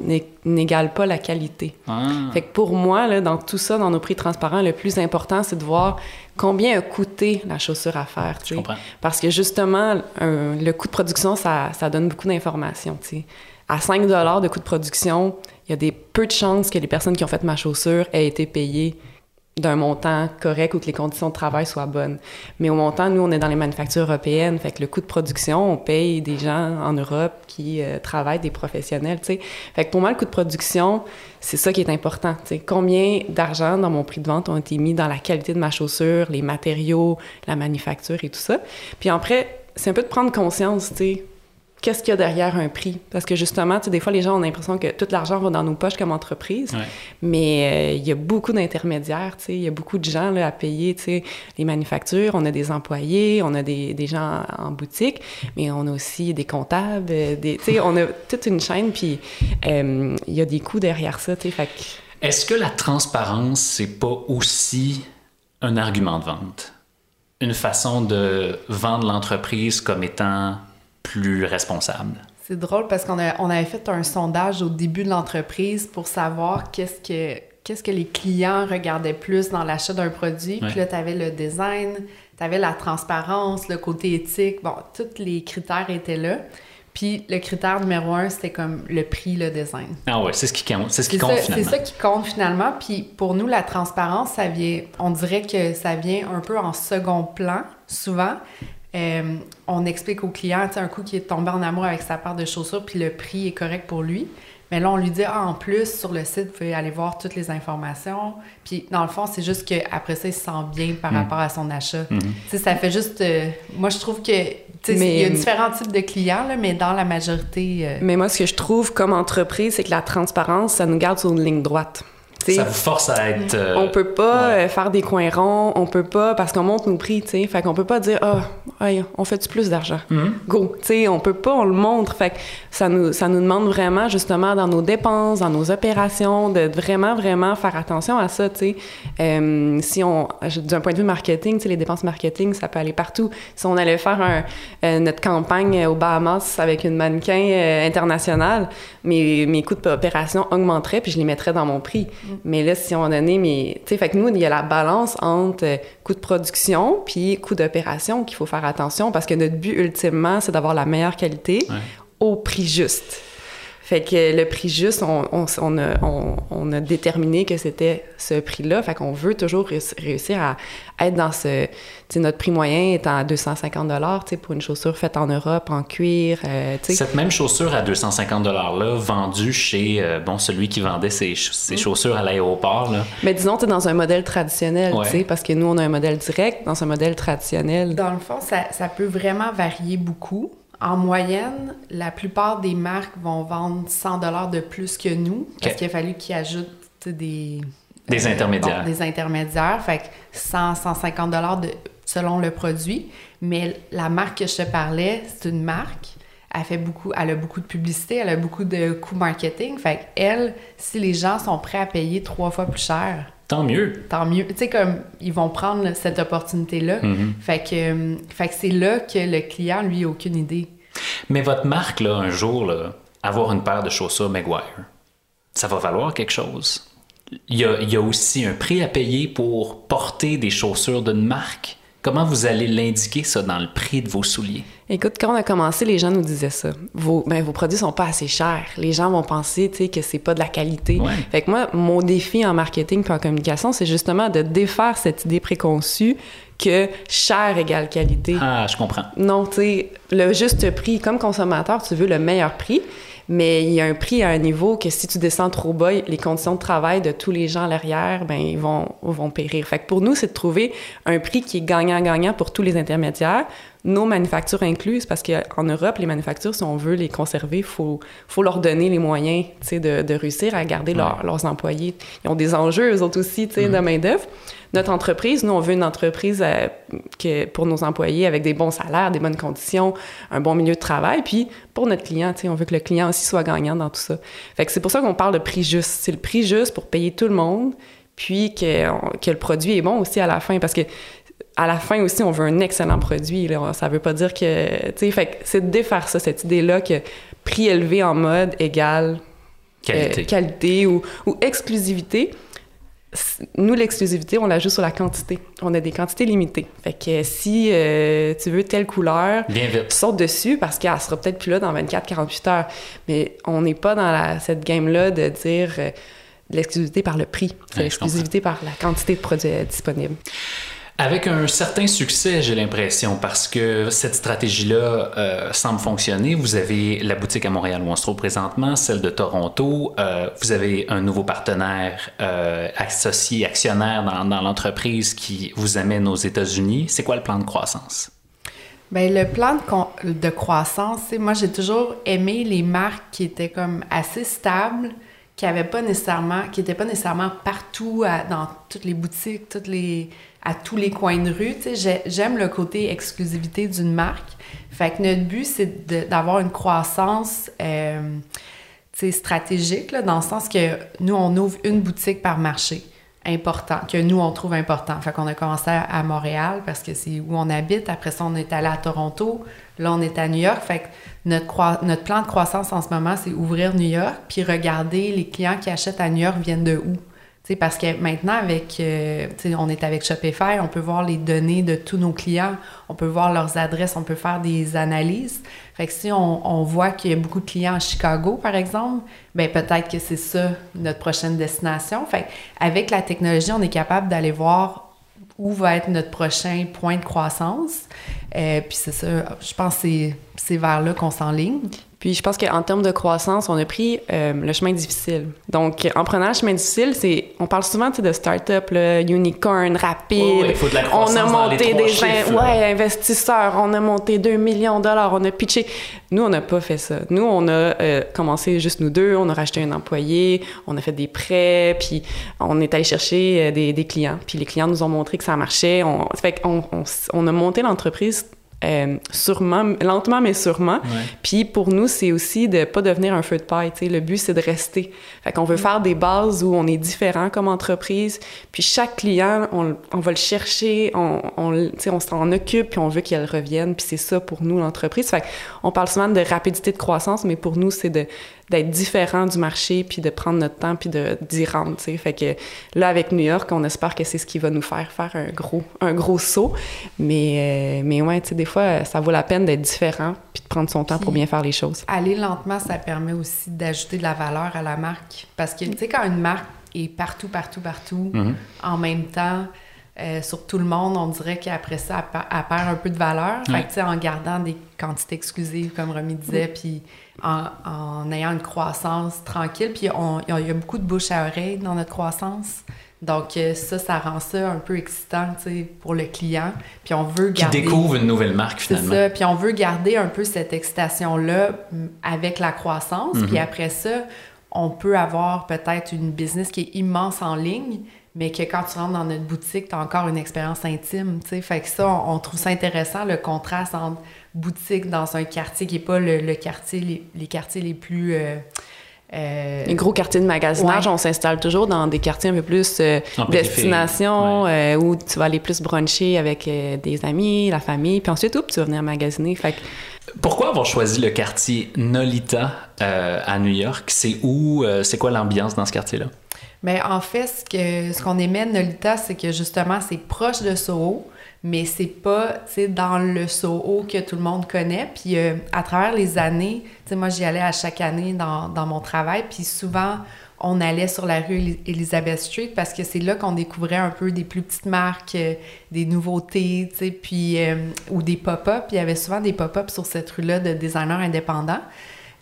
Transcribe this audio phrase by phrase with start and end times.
[0.47, 1.75] n'égale pas la qualité.
[1.87, 2.07] Ah.
[2.33, 5.43] Fait que pour moi, là, dans tout ça, dans nos prix transparents, le plus important,
[5.43, 5.99] c'est de voir
[6.39, 8.39] combien a coûté la chaussure à faire.
[8.55, 8.77] comprends.
[9.03, 12.97] Parce que justement, un- le coût de production, ça, ça donne beaucoup d'informations.
[13.03, 13.25] tu sais.
[13.69, 14.07] À 5
[14.41, 15.37] de coût de production,
[15.69, 18.07] il y a des peu de chances que les personnes qui ont fait ma chaussure
[18.15, 18.97] aient été payées
[19.59, 22.18] d'un montant correct ou que les conditions de travail soient bonnes.
[22.59, 25.06] Mais au montant, nous, on est dans les manufactures européennes, fait que le coût de
[25.06, 29.40] production, on paye des gens en Europe qui euh, travaillent, des professionnels, tu sais.
[29.75, 31.02] Fait que pour moi, le coût de production,
[31.40, 32.59] c'est ça qui est important, tu sais.
[32.61, 35.71] Combien d'argent dans mon prix de vente ont été mis dans la qualité de ma
[35.71, 38.59] chaussure, les matériaux, la manufacture et tout ça?
[39.00, 41.25] Puis après, c'est un peu de prendre conscience, tu sais,
[41.83, 42.99] qu'est-ce qu'il y a derrière un prix?
[43.11, 45.51] Parce que justement, tu sais, des fois, les gens ont l'impression que tout l'argent va
[45.51, 46.73] dans nos poches comme entreprise.
[46.73, 46.87] Ouais.
[47.21, 49.55] Mais euh, il y a beaucoup d'intermédiaires, tu sais.
[49.55, 51.25] Il y a beaucoup de gens là, à payer, tu sais,
[51.59, 52.35] les manufactures.
[52.35, 55.21] On a des employés, on a des, des gens en boutique,
[55.57, 58.93] mais on a aussi des comptables, euh, des, tu sais, on a toute une chaîne,
[58.93, 59.19] puis
[59.67, 61.51] euh, il y a des coûts derrière ça, tu sais.
[61.51, 61.69] Fait
[62.23, 65.05] Est-ce que la transparence, c'est pas aussi
[65.61, 66.73] un argument de vente?
[67.41, 70.59] Une façon de vendre l'entreprise comme étant
[71.12, 72.14] plus responsable?
[72.42, 76.71] C'est drôle parce qu'on on avait fait un sondage au début de l'entreprise pour savoir
[76.71, 80.59] qu'est-ce que qu'est-ce que les clients regardaient plus dans l'achat d'un produit.
[80.61, 80.69] Ouais.
[80.69, 81.95] Puis là, tu avais le design,
[82.37, 84.62] tu avais la transparence, le côté éthique.
[84.64, 86.38] Bon, tous les critères étaient là.
[86.92, 89.87] Puis le critère numéro un, c'était comme le prix, le design.
[90.09, 91.71] Ah ouais, c'est ce qui compte, c'est ce qui C'est compte ça, c'est finalement.
[91.71, 92.73] ça qui compte finalement.
[92.81, 96.73] Puis pour nous, la transparence, ça vient, on dirait que ça vient un peu en
[96.73, 98.35] second plan, souvent.
[98.94, 102.02] Euh, on explique au client, tu sais, un coup qui est tombé en amour avec
[102.02, 104.28] sa paire de chaussures, puis le prix est correct pour lui.
[104.70, 107.18] Mais là, on lui dit, ah, en plus, sur le site, vous pouvez aller voir
[107.18, 108.32] toutes les informations.
[108.64, 111.50] Puis, dans le fond, c'est juste qu'après ça, il se sent bien par rapport à
[111.50, 112.04] son achat.
[112.08, 112.16] Tu
[112.49, 113.20] sais, ça fait juste...
[113.20, 114.32] euh, moi, je trouve que...
[114.32, 117.80] Tu sais, Mais- il y a différents types de clients, là, mais dans la majorité...
[117.82, 120.96] euh, Mais moi, ce que je trouve comme entreprise, c'est que la transparence, ça nous
[120.96, 122.02] garde sur une ligne droite.
[122.50, 123.54] Ça vous force à être.
[123.54, 124.64] euh, on peut pas ouais.
[124.64, 127.46] euh, faire des coins ronds, on peut pas parce qu'on monte nos prix, tu sais.
[127.46, 130.00] Fait qu'on peut pas dire ah, hey, on fait du plus d'argent?
[130.11, 130.32] Mhm.
[130.49, 132.16] Go, tu sais, on peut pas, on le montre.
[132.16, 132.37] Fait que
[132.70, 137.14] ça nous ça nous demande vraiment justement dans nos dépenses, dans nos opérations de vraiment
[137.14, 138.76] vraiment faire attention à ça, tu sais.
[139.20, 142.78] Euh, si on d'un point de vue marketing, tu sais les dépenses marketing, ça peut
[142.78, 143.30] aller partout.
[143.54, 144.42] Si on allait faire un,
[144.84, 148.68] euh, notre campagne aux Bahamas avec une mannequin internationale,
[149.04, 152.06] mes mes coûts d'opération augmenteraient puis je les mettrais dans mon prix.
[152.45, 154.62] Mais là, si on donné, mais tu sais, fait que nous, il y a la
[154.62, 159.35] balance entre euh, coût de production puis coût d'opération qu'il faut faire attention parce que
[159.35, 161.77] notre but ultimement, c'est d'avoir la meilleure qualité Ouais.
[162.21, 163.21] au prix juste.
[163.92, 168.04] Fait que le prix juste, on, on, on a, on- on a déterminé que c'était
[168.16, 168.82] ce prix-là.
[168.82, 170.56] Fait qu'on veut toujours réuss- réussir à
[171.06, 171.66] être dans ce...
[171.66, 171.70] Tu
[172.08, 173.88] sais, notre prix moyen est à 250
[174.25, 176.76] tu sais, pour une chaussure faite en Europe, en cuir, euh.
[176.80, 181.50] Cette même chaussure à 250 là vendue chez euh, bon celui qui vendait ses, ch-
[181.52, 183.04] ses chaussures à l'aéroport là.
[183.22, 185.04] Mais disons, tu es dans un modèle traditionnel, Ouais.
[185.04, 186.64] tu sais, parce que nous, on a un modèle direct.
[186.64, 190.50] Dans un modèle traditionnel, Dans le fond, ça, ça peut vraiment varier beaucoup.
[190.83, 195.87] En moyenne, la plupart des marques vont vendre 100 de plus que nous parce qu'il
[195.87, 196.69] a fallu qu'ils ajoutent
[197.07, 197.61] des...
[198.09, 198.83] Des intermédiaires.
[198.83, 199.81] bon, des intermédiaires.
[199.81, 201.69] Fait que 100, 150 de,
[202.05, 203.07] selon le produit.
[203.41, 206.09] Mais la marque que je te parlais, c'est une marque.
[206.53, 209.79] Elle fait beaucoup, elle a beaucoup de publicité, elle a beaucoup de coûts marketing.
[209.79, 213.65] Fait que elle, si les gens sont prêts à payer trois fois plus cher, Tant
[213.65, 214.05] mieux.
[214.09, 214.47] tant mieux.
[214.47, 217.01] Tu sais, comme ils vont prendre là, cette opportunité-là.
[217.03, 217.35] Mhm.
[217.41, 220.69] Fait que, euh, fait que c'est là que le client, lui, a aucune idée.
[221.28, 224.87] Mais votre marque là un jour là, avoir une paire de chaussures Maguire,
[225.54, 226.87] ça va valoir quelque chose?
[227.49, 231.02] Il y a, il y a aussi un prix à payer pour porter des chaussures
[231.02, 231.78] d'une marque?
[232.02, 234.64] Comment vous allez l'indiquer ça dans le prix de vos souliers?
[234.88, 236.70] Écoute, quand on a commencé, les gens nous disaient ça.
[236.94, 238.66] Vos, ben, vos produits sont pas assez chers.
[238.76, 240.99] Les gens vont penser, tu sais, que c'est pas de la qualité.
[240.99, 241.12] Ouais.
[241.30, 245.25] Fait que moi, mon défi en marketing puis en communication, c'est justement de défaire cette
[245.26, 246.16] idée préconçue
[246.62, 248.37] que cher égale qualité.
[248.40, 249.04] Ah, je comprends.
[249.16, 252.83] Non, tu sais, le juste prix, comme consommateur, tu veux le meilleur prix,
[253.28, 255.92] mais il y a un prix à un niveau que si tu descends trop bas,
[255.92, 259.66] les conditions de travail de tous les gens à l'arrière, ben ils vont, vont périr.
[259.66, 260.73] Fait que pour nous, c'est de trouver
[261.07, 263.47] un prix qui est gagnant-gagnant pour tous les intermédiaires,
[263.85, 267.99] nos manufactures incluses, parce qu'en Europe, les manufactures, si on veut les conserver, il faut,
[268.29, 271.95] faut leur donner les moyens, de, de réussir à garder leur- leurs employés.
[272.25, 274.25] Ils ont des enjeux, eux autres aussi, sais, de main-d'œuvre.
[274.75, 276.69] Notre entreprise, nous, on veut une entreprise euh,
[277.19, 279.93] que, pour nos employés avec des bons salaires, des bonnes conditions,
[280.31, 281.23] un bon milieu de travail.
[281.23, 284.17] Puis pour notre client, on veut que le client aussi soit gagnant dans tout ça.
[284.57, 285.90] Fait que c'est pour ça qu'on parle de prix juste.
[286.03, 287.75] C'est le prix juste pour payer tout le monde,
[288.16, 288.87] puis que,
[289.18, 290.59] que le produit est bon aussi à la fin.
[290.59, 290.83] Parce que
[291.57, 293.47] à la fin aussi, on veut un excellent produit.
[293.49, 293.73] Là.
[293.73, 294.91] Ça veut pas dire que...
[294.93, 297.01] Tu sais, c'est de défaire ça, cette idée-là que
[297.45, 299.19] prix élevé en mode égale
[299.83, 300.21] Qualité.
[300.23, 302.31] euh, qualité ou, ou exclusivité.
[303.59, 305.38] Nous, l'exclusivité, on la joue sur la quantité.
[305.61, 306.67] On a des quantités limitées.
[306.83, 309.93] Fait que si euh, tu veux telle couleur, Bien vite.
[309.93, 312.67] saute dessus parce qu'elle sera peut-être plus là dans 24-48 heures.
[313.09, 315.91] Mais on n'est pas dans la- cette game-là de dire euh,
[316.49, 317.55] l'exclusivité par le prix.
[317.73, 320.15] C'est Ouais, l'exclusivité par la quantité de produits disponibles.
[320.98, 326.35] Avec un certain succès, j'ai l'impression, parce que cette stratégie-là euh, semble fonctionner.
[326.35, 329.94] Vous avez la boutique à Montréal où on se trouve présentement, celle de Toronto.
[329.98, 336.14] Euh, vous avez un nouveau partenaire euh, associé, actionnaire dans, l'entreprise qui vous amène aux
[336.16, 336.87] États-Unis.
[336.88, 338.11] C'est quoi le plan de croissance?
[338.90, 339.57] Ben, le plan
[340.05, 344.90] de, croissance, moi, j'ai toujours aimé les marques qui étaient comme assez stables,
[345.37, 346.42] qui avaient pas nécessairement,
[347.42, 350.11] partout dans toutes les boutiques, toutes les,
[350.42, 351.55] à tous les coins de rue.
[352.07, 354.37] J'aime le côté exclusivité d'une marque.
[354.70, 358.18] Fait que notre but, c'est d'avoir une croissance euh,
[359.11, 362.85] stratégique, dans le sens que nous, on ouvre une boutique par marché
[363.24, 365.00] important, que nous, on trouve important.
[365.00, 367.88] Fait qu'on a commencé à, Montréal parce que c'est où on habite.
[367.88, 369.44] Après ça, on est allé à Toronto.
[369.78, 370.61] Là, on est à New York.
[370.61, 370.87] Fait que
[371.24, 375.28] notre, notre plan de croissance en ce moment, c'est ouvrir New York, puis regarder les
[375.28, 376.96] clients qui achètent à New York viennent de où.
[377.44, 379.26] Tu sais, parce que maintenant, avec, euh,
[379.59, 382.55] on est avec Shopify, on peut voir les données de tous nos clients,
[382.88, 385.42] on peut voir leurs adresses, on peut faire des analyses.
[385.74, 388.55] Fait que si on, on voit qu'il y a beaucoup de clients à Chicago, par
[388.55, 389.02] exemple,
[389.35, 392.07] ben peut-être que c'est ça notre prochaine destination.
[392.07, 392.26] Fait
[392.61, 394.90] avec la technologie, on est capable d'aller voir
[395.37, 397.88] où va être notre prochain point de croissance.
[398.37, 399.07] Euh, puis c'est ça,
[399.40, 401.59] je pense que c'est- c'est vers là qu'on s'enligne.
[402.03, 405.29] Puis je pense qu'en termes de croissance, on a pris euh, le chemin difficile.
[405.49, 410.19] Donc, en prenant le chemin difficile, c'est on parle souvent de start-up, unicorn, rapide.
[410.19, 413.79] Ouais, il faut de la croissance on a monté des chiffres, ouais, investisseurs, on a
[413.79, 415.65] monté 2 millions de dollars, on a pitché.
[416.11, 416.97] Nous, on n'a pas fait ça.
[417.09, 420.81] Nous, on a euh, commencé juste nous deux, on a racheté un employé, on a
[420.81, 422.03] fait des prêts, puis
[422.41, 424.19] on est allé chercher euh, des, des clients.
[424.27, 425.85] Puis les clients nous ont montré que ça marchait.
[425.85, 426.65] On, fait qu'on
[427.12, 428.27] on a monté l'entreprise
[428.64, 430.81] euh, sûrement, lentement mais sûrement.
[431.22, 433.72] Puis pour nous, c'est aussi de pas devenir un feu de paille.
[433.72, 433.88] tu sais.
[433.92, 434.92] Le but, c'est de rester.
[435.25, 438.20] Fait qu'on veut faire des bases où on est différent comme entreprise.
[438.53, 442.31] Puis chaque client, on, on va le chercher, on, on, le- tu sais, on s'en
[442.33, 443.75] occupe, puis on veut qu'il revienne.
[443.75, 445.09] Puis c'est ça pour nous, l'entreprise.
[445.11, 445.22] Fait
[445.62, 448.07] qu'on parle souvent de rapidité de croissance, mais pour nous, c'est de
[448.53, 451.97] d'être différent du marché, puis de prendre notre temps, puis de, d'y rendre, tu sais.
[451.97, 452.37] Fait que
[452.79, 455.31] là, avec New York, on espère que c'est ce qui va nous faire faire un
[455.33, 456.53] gros, un gros saut.
[456.99, 460.43] Mais, euh, mais ouais, tu sais, des fois, ça vaut la peine d'être différent, puis
[460.43, 461.85] de prendre son temps pour bien faire les choses.
[461.88, 465.27] Aller lentement, ça permet aussi d'ajouter de la valeur à la marque.
[465.37, 468.35] Parce que, tu sais, quand une marque est partout, partout, partout, Mhm.
[468.62, 469.47] en même temps,
[470.00, 472.88] euh, sur tout le monde, on dirait qu'après ça, elle, per- elle perd un peu
[472.90, 473.42] de valeur.
[473.46, 476.83] Fait que, en gardant des quantités exclusives, comme Romy disait, puis
[477.22, 479.88] en, en ayant une croissance tranquille, puis
[480.28, 482.62] il y a- beaucoup de bouche à oreille dans notre croissance.
[483.02, 485.35] Donc, euh, ça, ça rend ça un peu excitant,
[485.81, 486.52] pour le client.
[486.85, 487.61] Puis on veut Qui garder...
[487.62, 488.94] découvre une nouvelle marque, C'est finalement.
[488.94, 489.11] ça.
[489.11, 493.18] Puis on veut garder un peu cette excitation-là mm, avec la croissance.
[493.26, 494.05] Puis après ça,
[494.52, 497.81] on peut avoir peut-être une business qui est immense en ligne,
[498.14, 501.20] mais que quand tu rentres dans notre boutique, tu as encore une expérience intime.
[501.22, 501.40] tu sais.
[501.42, 504.01] Fait que ça, on, on trouve ça intéressant, le contraste entre
[504.35, 508.14] boutique dans un quartier qui n'est pas le, le quartier, les, les quartiers les plus.
[508.14, 508.37] euh,
[509.14, 510.92] euh, Les gros quartiers de magasinage, Ouais.
[510.92, 515.27] on s'installe toujours dans des quartiers un peu plus euh, destination, euh, où tu vas
[515.27, 518.83] aller plus bruncher avec euh, des amis, la famille, puis ensuite, oups, tu vas venir
[518.83, 519.35] magasiner.
[519.35, 519.59] Fait que
[520.20, 523.85] Pourquoi avoir choisi le quartier Nolita euh, à New York?
[523.88, 524.64] C'est où?
[524.64, 526.07] euh, c'est quoi l'ambiance dans ce quartier-là?
[526.62, 530.55] Mais en fait, ce que ce qu'on de Nolita, c'est que justement, c'est proche de
[530.55, 531.07] Soho,
[531.42, 532.37] mais c'est pas,
[532.68, 534.88] dans le Soho que tout le monde connaît.
[534.94, 538.81] Puis euh, à travers les années, moi, j'y allais à chaque année dans, dans mon
[538.81, 539.98] travail, puis souvent,
[540.44, 543.90] on allait sur la rue Eli- Elizabeth Street parce que c'est là qu'on découvrait un
[543.90, 545.35] peu des plus petites marques, euh,
[545.70, 546.68] des nouveautés,
[547.03, 547.42] puis...
[547.44, 547.57] euh,
[547.90, 548.64] ou des pop-up.
[548.68, 551.61] Puis il y avait souvent des pop-up sur cette rue-là de designers indépendants.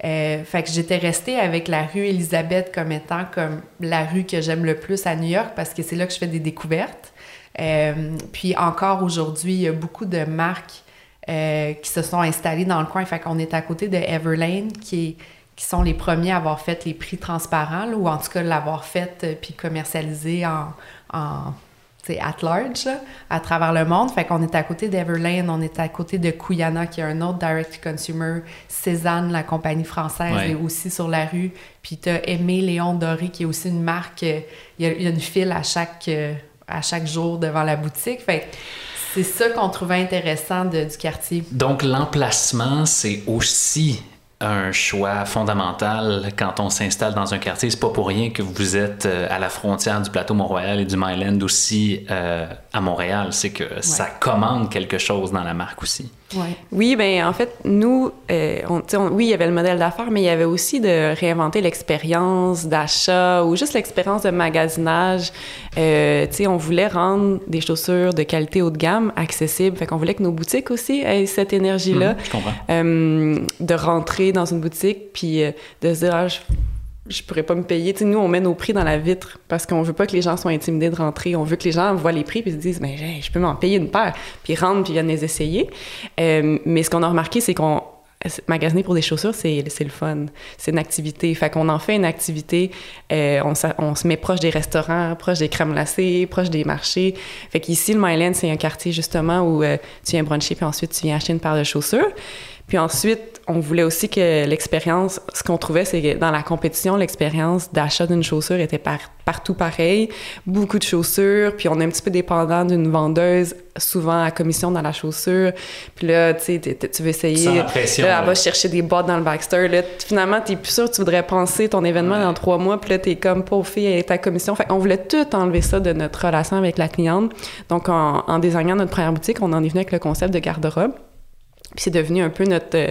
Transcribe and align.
Euh, 0.05 0.45
fait 0.45 0.63
que 0.63 0.71
j'étais 0.71 0.97
restée 0.97 1.39
avec 1.39 1.69
la 1.69 1.83
rue 1.83 2.07
Elisabeth 2.07 2.73
comme 2.75 2.91
étant 2.91 3.27
comme 3.35 3.61
la 3.81 4.05
rue 4.05 4.25
que 4.25 4.41
j'aime 4.41 4.65
le 4.65 4.77
plus 4.77 5.07
à 5.07 5.15
New 5.15 5.29
York 5.29 5.51
parce 5.55 5.75
que 5.75 5.83
c'est 5.83 5.97
là 5.97 6.07
que 6.07 6.13
je 6.13 6.19
fais 6.19 6.27
des 6.27 6.41
découvertes. 6.41 7.13
Euh, 7.61 8.17
puis 8.33 8.57
encore 8.57 9.03
aujourd'hui, 9.03 9.53
il 9.53 9.61
y 9.61 9.69
a 9.69 9.73
beaucoup 9.73 10.07
de 10.07 10.25
marques 10.25 10.83
euh, 11.29 11.75
qui 11.75 11.91
se 11.91 12.01
sont 12.01 12.21
installées 12.21 12.65
dans 12.65 12.81
le 12.81 12.87
coin. 12.87 13.05
Fait 13.05 13.19
qu'on 13.19 13.39
est 13.39 13.53
à 13.53 13.61
côté 13.61 13.89
de 13.89 13.97
Everlane, 13.97 14.73
qui, 14.73 15.17
sont 15.57 15.83
les 15.83 15.93
premiers 15.93 16.33
à 16.33 16.39
avoir 16.39 16.59
fait 16.59 16.87
les 16.87 16.95
prix 16.95 17.19
transparents, 17.19 17.93
ou 17.93 18.09
en 18.09 18.17
tout 18.17 18.31
cas 18.31 18.43
l'avoir 18.43 18.87
fait 18.87 19.39
puis 19.43 19.53
commercialisé 19.53 20.47
en 20.47 21.53
sais, 22.13 22.21
at 22.21 22.37
large, 22.43 22.89
à 23.29 23.41
travers 23.41 23.73
le 23.73 23.85
monde. 23.85 24.11
Fait 24.11 24.25
qu'on 24.25 24.43
est 24.43 24.55
à 24.55 24.63
côté 24.63 24.89
d'Everlane, 24.89 25.49
on 25.51 25.61
est 25.61 25.79
à 25.79 25.89
côté 25.89 26.19
de 26.19 26.31
Kuyana, 26.31 26.87
qui 26.87 27.01
est 27.01 27.05
un 27.05 27.21
autre 27.23 27.39
direct-to-consumer. 27.39 28.41
Cézanne, 28.69 29.31
la 29.33 29.43
compagnie 29.43 29.85
française, 29.85 30.35
Ouais. 30.35 30.51
est 30.51 30.55
aussi 30.55 30.91
sur 30.91 31.09
la 31.09 31.27
rue. 31.27 31.53
Puis 31.83 31.97
t'as 31.97 32.21
Aimé 32.25 32.61
Léon 32.61 32.95
Doré, 32.95 33.29
qui 33.29 33.43
est 33.43 33.47
aussi 33.47 33.69
une 33.69 33.83
marque. 33.83 34.23
euh, 34.23 34.41
Il 34.79 34.87
y, 34.87 34.89
a- 34.89 34.93
il 34.93 35.03
y 35.03 35.07
a 35.07 35.11
une 35.11 35.21
file 35.21 35.53
à 35.53 35.63
chaque, 35.63 36.05
euh, 36.09 36.35
à 36.67 36.81
chaque 36.83 37.07
jour 37.07 37.39
devant 37.39 37.63
la 37.63 37.77
boutique. 37.77 38.21
Fait 38.21 38.49
c'est 39.13 39.25
ça 39.25 39.49
qu'on 39.51 39.69
trouvait 39.69 40.01
intéressant 40.01 40.65
de- 40.65 40.85
du 40.85 40.97
quartier. 40.97 41.43
Donc, 41.51 41.83
l'emplacement, 41.83 42.87
c'est 42.87 43.23
aussi 43.27 44.03
un 44.41 44.73
choix 44.73 45.25
fondamental 45.27 46.31
quand 46.37 46.61
on 46.61 46.71
s'installe 46.71 47.15
dans 47.15 47.35
un 47.35 47.39
quartier. 47.39 47.71
C'est 47.71 47.81
pas 47.81 47.91
pour 47.91 48.09
rien 48.09 48.31
que 48.31 48.43
vous 48.43 48.77
êtes 48.77 49.07
euh, 49.07 49.27
à 49.31 49.39
la 49.39 49.51
frontière 49.51 50.01
du 50.01 50.11
plateau 50.11 50.35
Mont-Royal 50.35 50.81
et 50.81 50.87
du 50.87 50.97
Myland 50.97 51.39
aussi 51.43 52.07
euh, 52.11 52.47
à 52.73 52.81
Montréal. 52.81 53.29
C'est 53.33 53.51
que 53.51 53.65
ça 53.83 54.07
commande 54.07 54.71
quelque 54.71 54.99
chose 54.99 55.31
dans 55.31 55.45
la 55.45 55.55
marque 55.55 55.83
aussi. 55.83 56.11
Ouais. 56.37 56.57
Oui, 56.71 56.95
ben 56.97 57.25
en 57.27 57.33
fait, 57.33 57.53
nous, 57.65 58.13
euh, 58.31 58.61
on, 58.69 58.79
tu 58.81 58.85
sais, 58.89 58.97
on- 58.97 59.09
oui, 59.09 59.27
il 59.27 59.31
y 59.31 59.35
avait 59.35 59.47
le 59.47 59.53
modèle 59.53 59.79
d'affaires, 59.79 60.11
mais 60.11 60.21
il 60.23 60.25
y 60.27 60.29
avait 60.29 60.45
aussi 60.45 60.81
de 60.81 61.15
réinventer 61.19 61.61
l'expérience 61.61 62.67
d'achat 62.67 63.43
ou 63.45 63.57
juste 63.57 63.75
l'expérience 63.75 64.23
de 64.23 64.31
magasinage. 64.31 65.33
Euh, 65.77 66.27
tu 66.27 66.33
sais, 66.35 66.47
on 66.47 66.57
voulait 66.57 66.87
rendre 66.87 67.41
des 67.49 67.61
chaussures 67.61 68.15
de 68.15 68.23
qualité 68.23 68.63
haut 68.63 68.71
de 68.71 68.79
gamme 68.79 69.13
accessibles. 69.17 69.77
Fait 69.77 69.87
qu'on 69.87 69.97
voulait 69.97 70.15
que 70.15 70.23
nos 70.23 70.33
boutiques 70.33 70.71
aussi 70.71 71.01
aient 71.01 71.27
cette 71.27 71.53
énergie-là. 71.53 72.13
Mhm, 72.13 72.17
je 72.25 72.31
comprends. 72.31 72.53
Euh, 72.71 73.37
de 73.61 73.75
rentrer 73.75 74.33
dans 74.33 74.45
une 74.47 74.61
boutique 74.61 75.13
puis 75.13 75.43
euh, 75.43 75.51
de 75.83 75.95
se 75.95 76.01
dire 76.05 76.15
ah, 76.15 76.29
je, 76.29 76.37
je 77.11 77.23
pourrais 77.23 77.43
pas 77.43 77.55
me 77.55 77.63
payer. 77.63 77.93
Tu 77.93 78.01
sais, 78.01 78.05
nous, 78.05 78.19
on 78.19 78.29
met 78.29 78.41
nos 78.41 78.55
prix 78.55 78.73
dans 78.73 78.85
la 78.85 78.97
vitre 78.97 79.39
parce 79.49 79.67
qu'on 79.67 79.83
veut 79.83 79.93
pas 79.93 80.07
que 80.07 80.13
les 80.13 80.23
gens 80.23 80.37
soient 80.37 80.53
intimidés 80.53 80.91
de 80.91 80.97
rentrer. 80.97 81.37
On 81.37 81.45
veut 81.45 81.57
que 81.57 81.65
les 81.65 81.73
gens 81.73 81.95
voient 81.95 82.13
les 82.13 82.25
prix 82.25 82.43
puis 82.43 82.53
se 82.53 82.57
disent 82.57 82.81
hey, 82.83 83.21
je 83.21 83.31
peux 83.31 83.41
m'en 83.41 83.55
payer 83.57 83.77
une 83.77 83.91
paire. 83.91 84.15
Puis 84.45 84.55
ils 84.55 84.59
rentrent 84.59 84.85
puis 84.85 84.93
viennent 84.93 85.09
les 85.09 85.25
essayer. 85.25 85.69
Euh, 86.19 86.59
mais 86.65 86.83
ce 86.83 86.91
qu'on 86.91 87.03
a 87.03 87.09
remarqué, 87.09 87.41
c'est 87.41 87.55
qu'on 87.55 87.83
magasiner 88.49 88.83
pour 88.83 88.95
des 88.95 89.03
chaussures, 89.03 89.35
c'est 89.35 89.65
le 89.81 89.89
fun. 89.89 90.27
C'est 90.59 90.71
une 90.73 90.79
activité. 90.79 91.35
Fait 91.35 91.49
qu'on 91.49 91.69
en 91.69 91.79
fait 91.79 91.97
une 91.97 92.05
activité. 92.05 92.71
euh, 93.13 93.41
on, 93.45 93.55
on 93.79 93.95
se 93.95 94.07
met 94.07 94.17
proche 94.17 94.41
des 94.41 94.51
restaurants, 94.51 95.17
proche 95.17 95.39
des 95.39 95.49
crèmes 95.49 95.73
glacées, 95.73 96.27
proche 96.27 96.51
des 96.51 96.65
marchés. 96.65 97.15
Fait 97.51 97.61
qu'ici, 97.61 97.95
le 97.95 98.01
Myland, 98.01 98.35
c'est 98.35 98.51
un 98.51 98.57
quartier 98.57 98.93
justement 98.93 99.41
où 99.41 99.63
euh, 99.63 99.79
tu 100.05 100.13
viens 100.13 100.23
bruncher 100.23 100.55
puis 100.55 100.65
ensuite 100.65 100.93
tu 100.93 101.07
viens 101.07 101.17
acheter 101.17 101.33
une 101.33 101.41
paire 101.41 101.57
de 101.57 101.65
chaussures. 101.65 102.11
Puis 102.71 102.79
ensuite, 102.79 103.43
on 103.49 103.59
voulait 103.59 103.83
aussi 103.83 104.09
que 104.09 104.47
l'expérience, 104.47 105.21
ce 105.35 105.43
qu'on 105.43 105.59
trouvait, 105.59 105.85
c'est 105.85 106.01
que 106.01 106.17
dans 106.17 106.31
la 106.31 106.45
compétition, 106.45 106.95
l'expérience 106.95 107.73
d'achat 107.73 108.07
d'une 108.07 108.23
chaussure 108.23 108.61
était 108.61 108.79
par- 108.79 109.11
partout 109.25 109.55
pareil. 109.55 110.09
Beaucoup 110.47 110.79
de 110.79 110.85
chaussures, 110.85 111.57
puis 111.57 111.69
on 111.69 111.81
est 111.81 111.85
un 111.85 111.89
petit 111.89 112.01
peu 112.01 112.13
dépendant 112.13 112.65
d'une 112.65 112.89
vendeuse, 112.89 113.57
souvent 113.77 114.23
à 114.23 114.31
commission 114.31 114.71
dans 114.71 114.83
la 114.83 114.93
chaussure. 114.93 115.51
Puis 115.97 116.07
là, 116.07 116.33
tu 116.35 116.45
sais, 116.45 116.61
tu 116.61 117.03
veux 117.03 117.09
essayer. 117.09 117.45
Là, 117.57 117.67
elle 117.75 118.05
là. 118.21 118.23
va 118.23 118.37
chercher 118.37 118.69
des 118.69 118.83
boîtes 118.83 119.07
dans 119.07 119.17
le 119.17 119.25
Baxter. 119.25 119.67
Là, 119.67 119.83
finalement, 119.99 120.41
t'es 120.41 120.55
plus 120.55 120.73
sûr 120.73 120.89
que 120.89 120.95
tu 120.95 121.01
voudrais 121.01 121.25
penser 121.27 121.69
ton 121.69 121.85
événement 121.85 122.21
dans 122.21 122.35
trois 122.35 122.59
mois, 122.59 122.81
puis 122.81 122.91
là, 122.91 122.99
t'es 122.99 123.17
comme, 123.17 123.43
pauvre 123.43 123.67
fille, 123.67 123.87
elle 123.87 123.99
est 123.99 124.13
à 124.13 124.19
commission. 124.19 124.55
Fait 124.55 124.67
qu'on 124.67 124.79
voulait 124.79 125.05
tout 125.09 125.27
enlever 125.35 125.61
ça 125.61 125.81
de 125.81 125.93
notre 125.93 126.25
relation 126.25 126.57
avec 126.57 126.79
la 126.79 126.87
cliente. 126.87 127.33
Donc, 127.69 127.89
en, 127.89 128.23
en 128.29 128.39
désignant 128.39 128.77
notre 128.77 128.93
première 128.93 129.13
boutique, 129.13 129.39
on 129.43 129.53
en 129.53 129.65
est 129.65 129.69
venu 129.69 129.81
avec 129.81 129.91
le 129.91 129.99
concept 129.99 130.33
de 130.33 130.39
garde-robe. 130.39 130.93
Puis 131.75 131.85
c'est 131.85 131.91
devenu 131.91 132.23
un 132.23 132.31
peu 132.31 132.45
notre, 132.45 132.77
euh, 132.77 132.91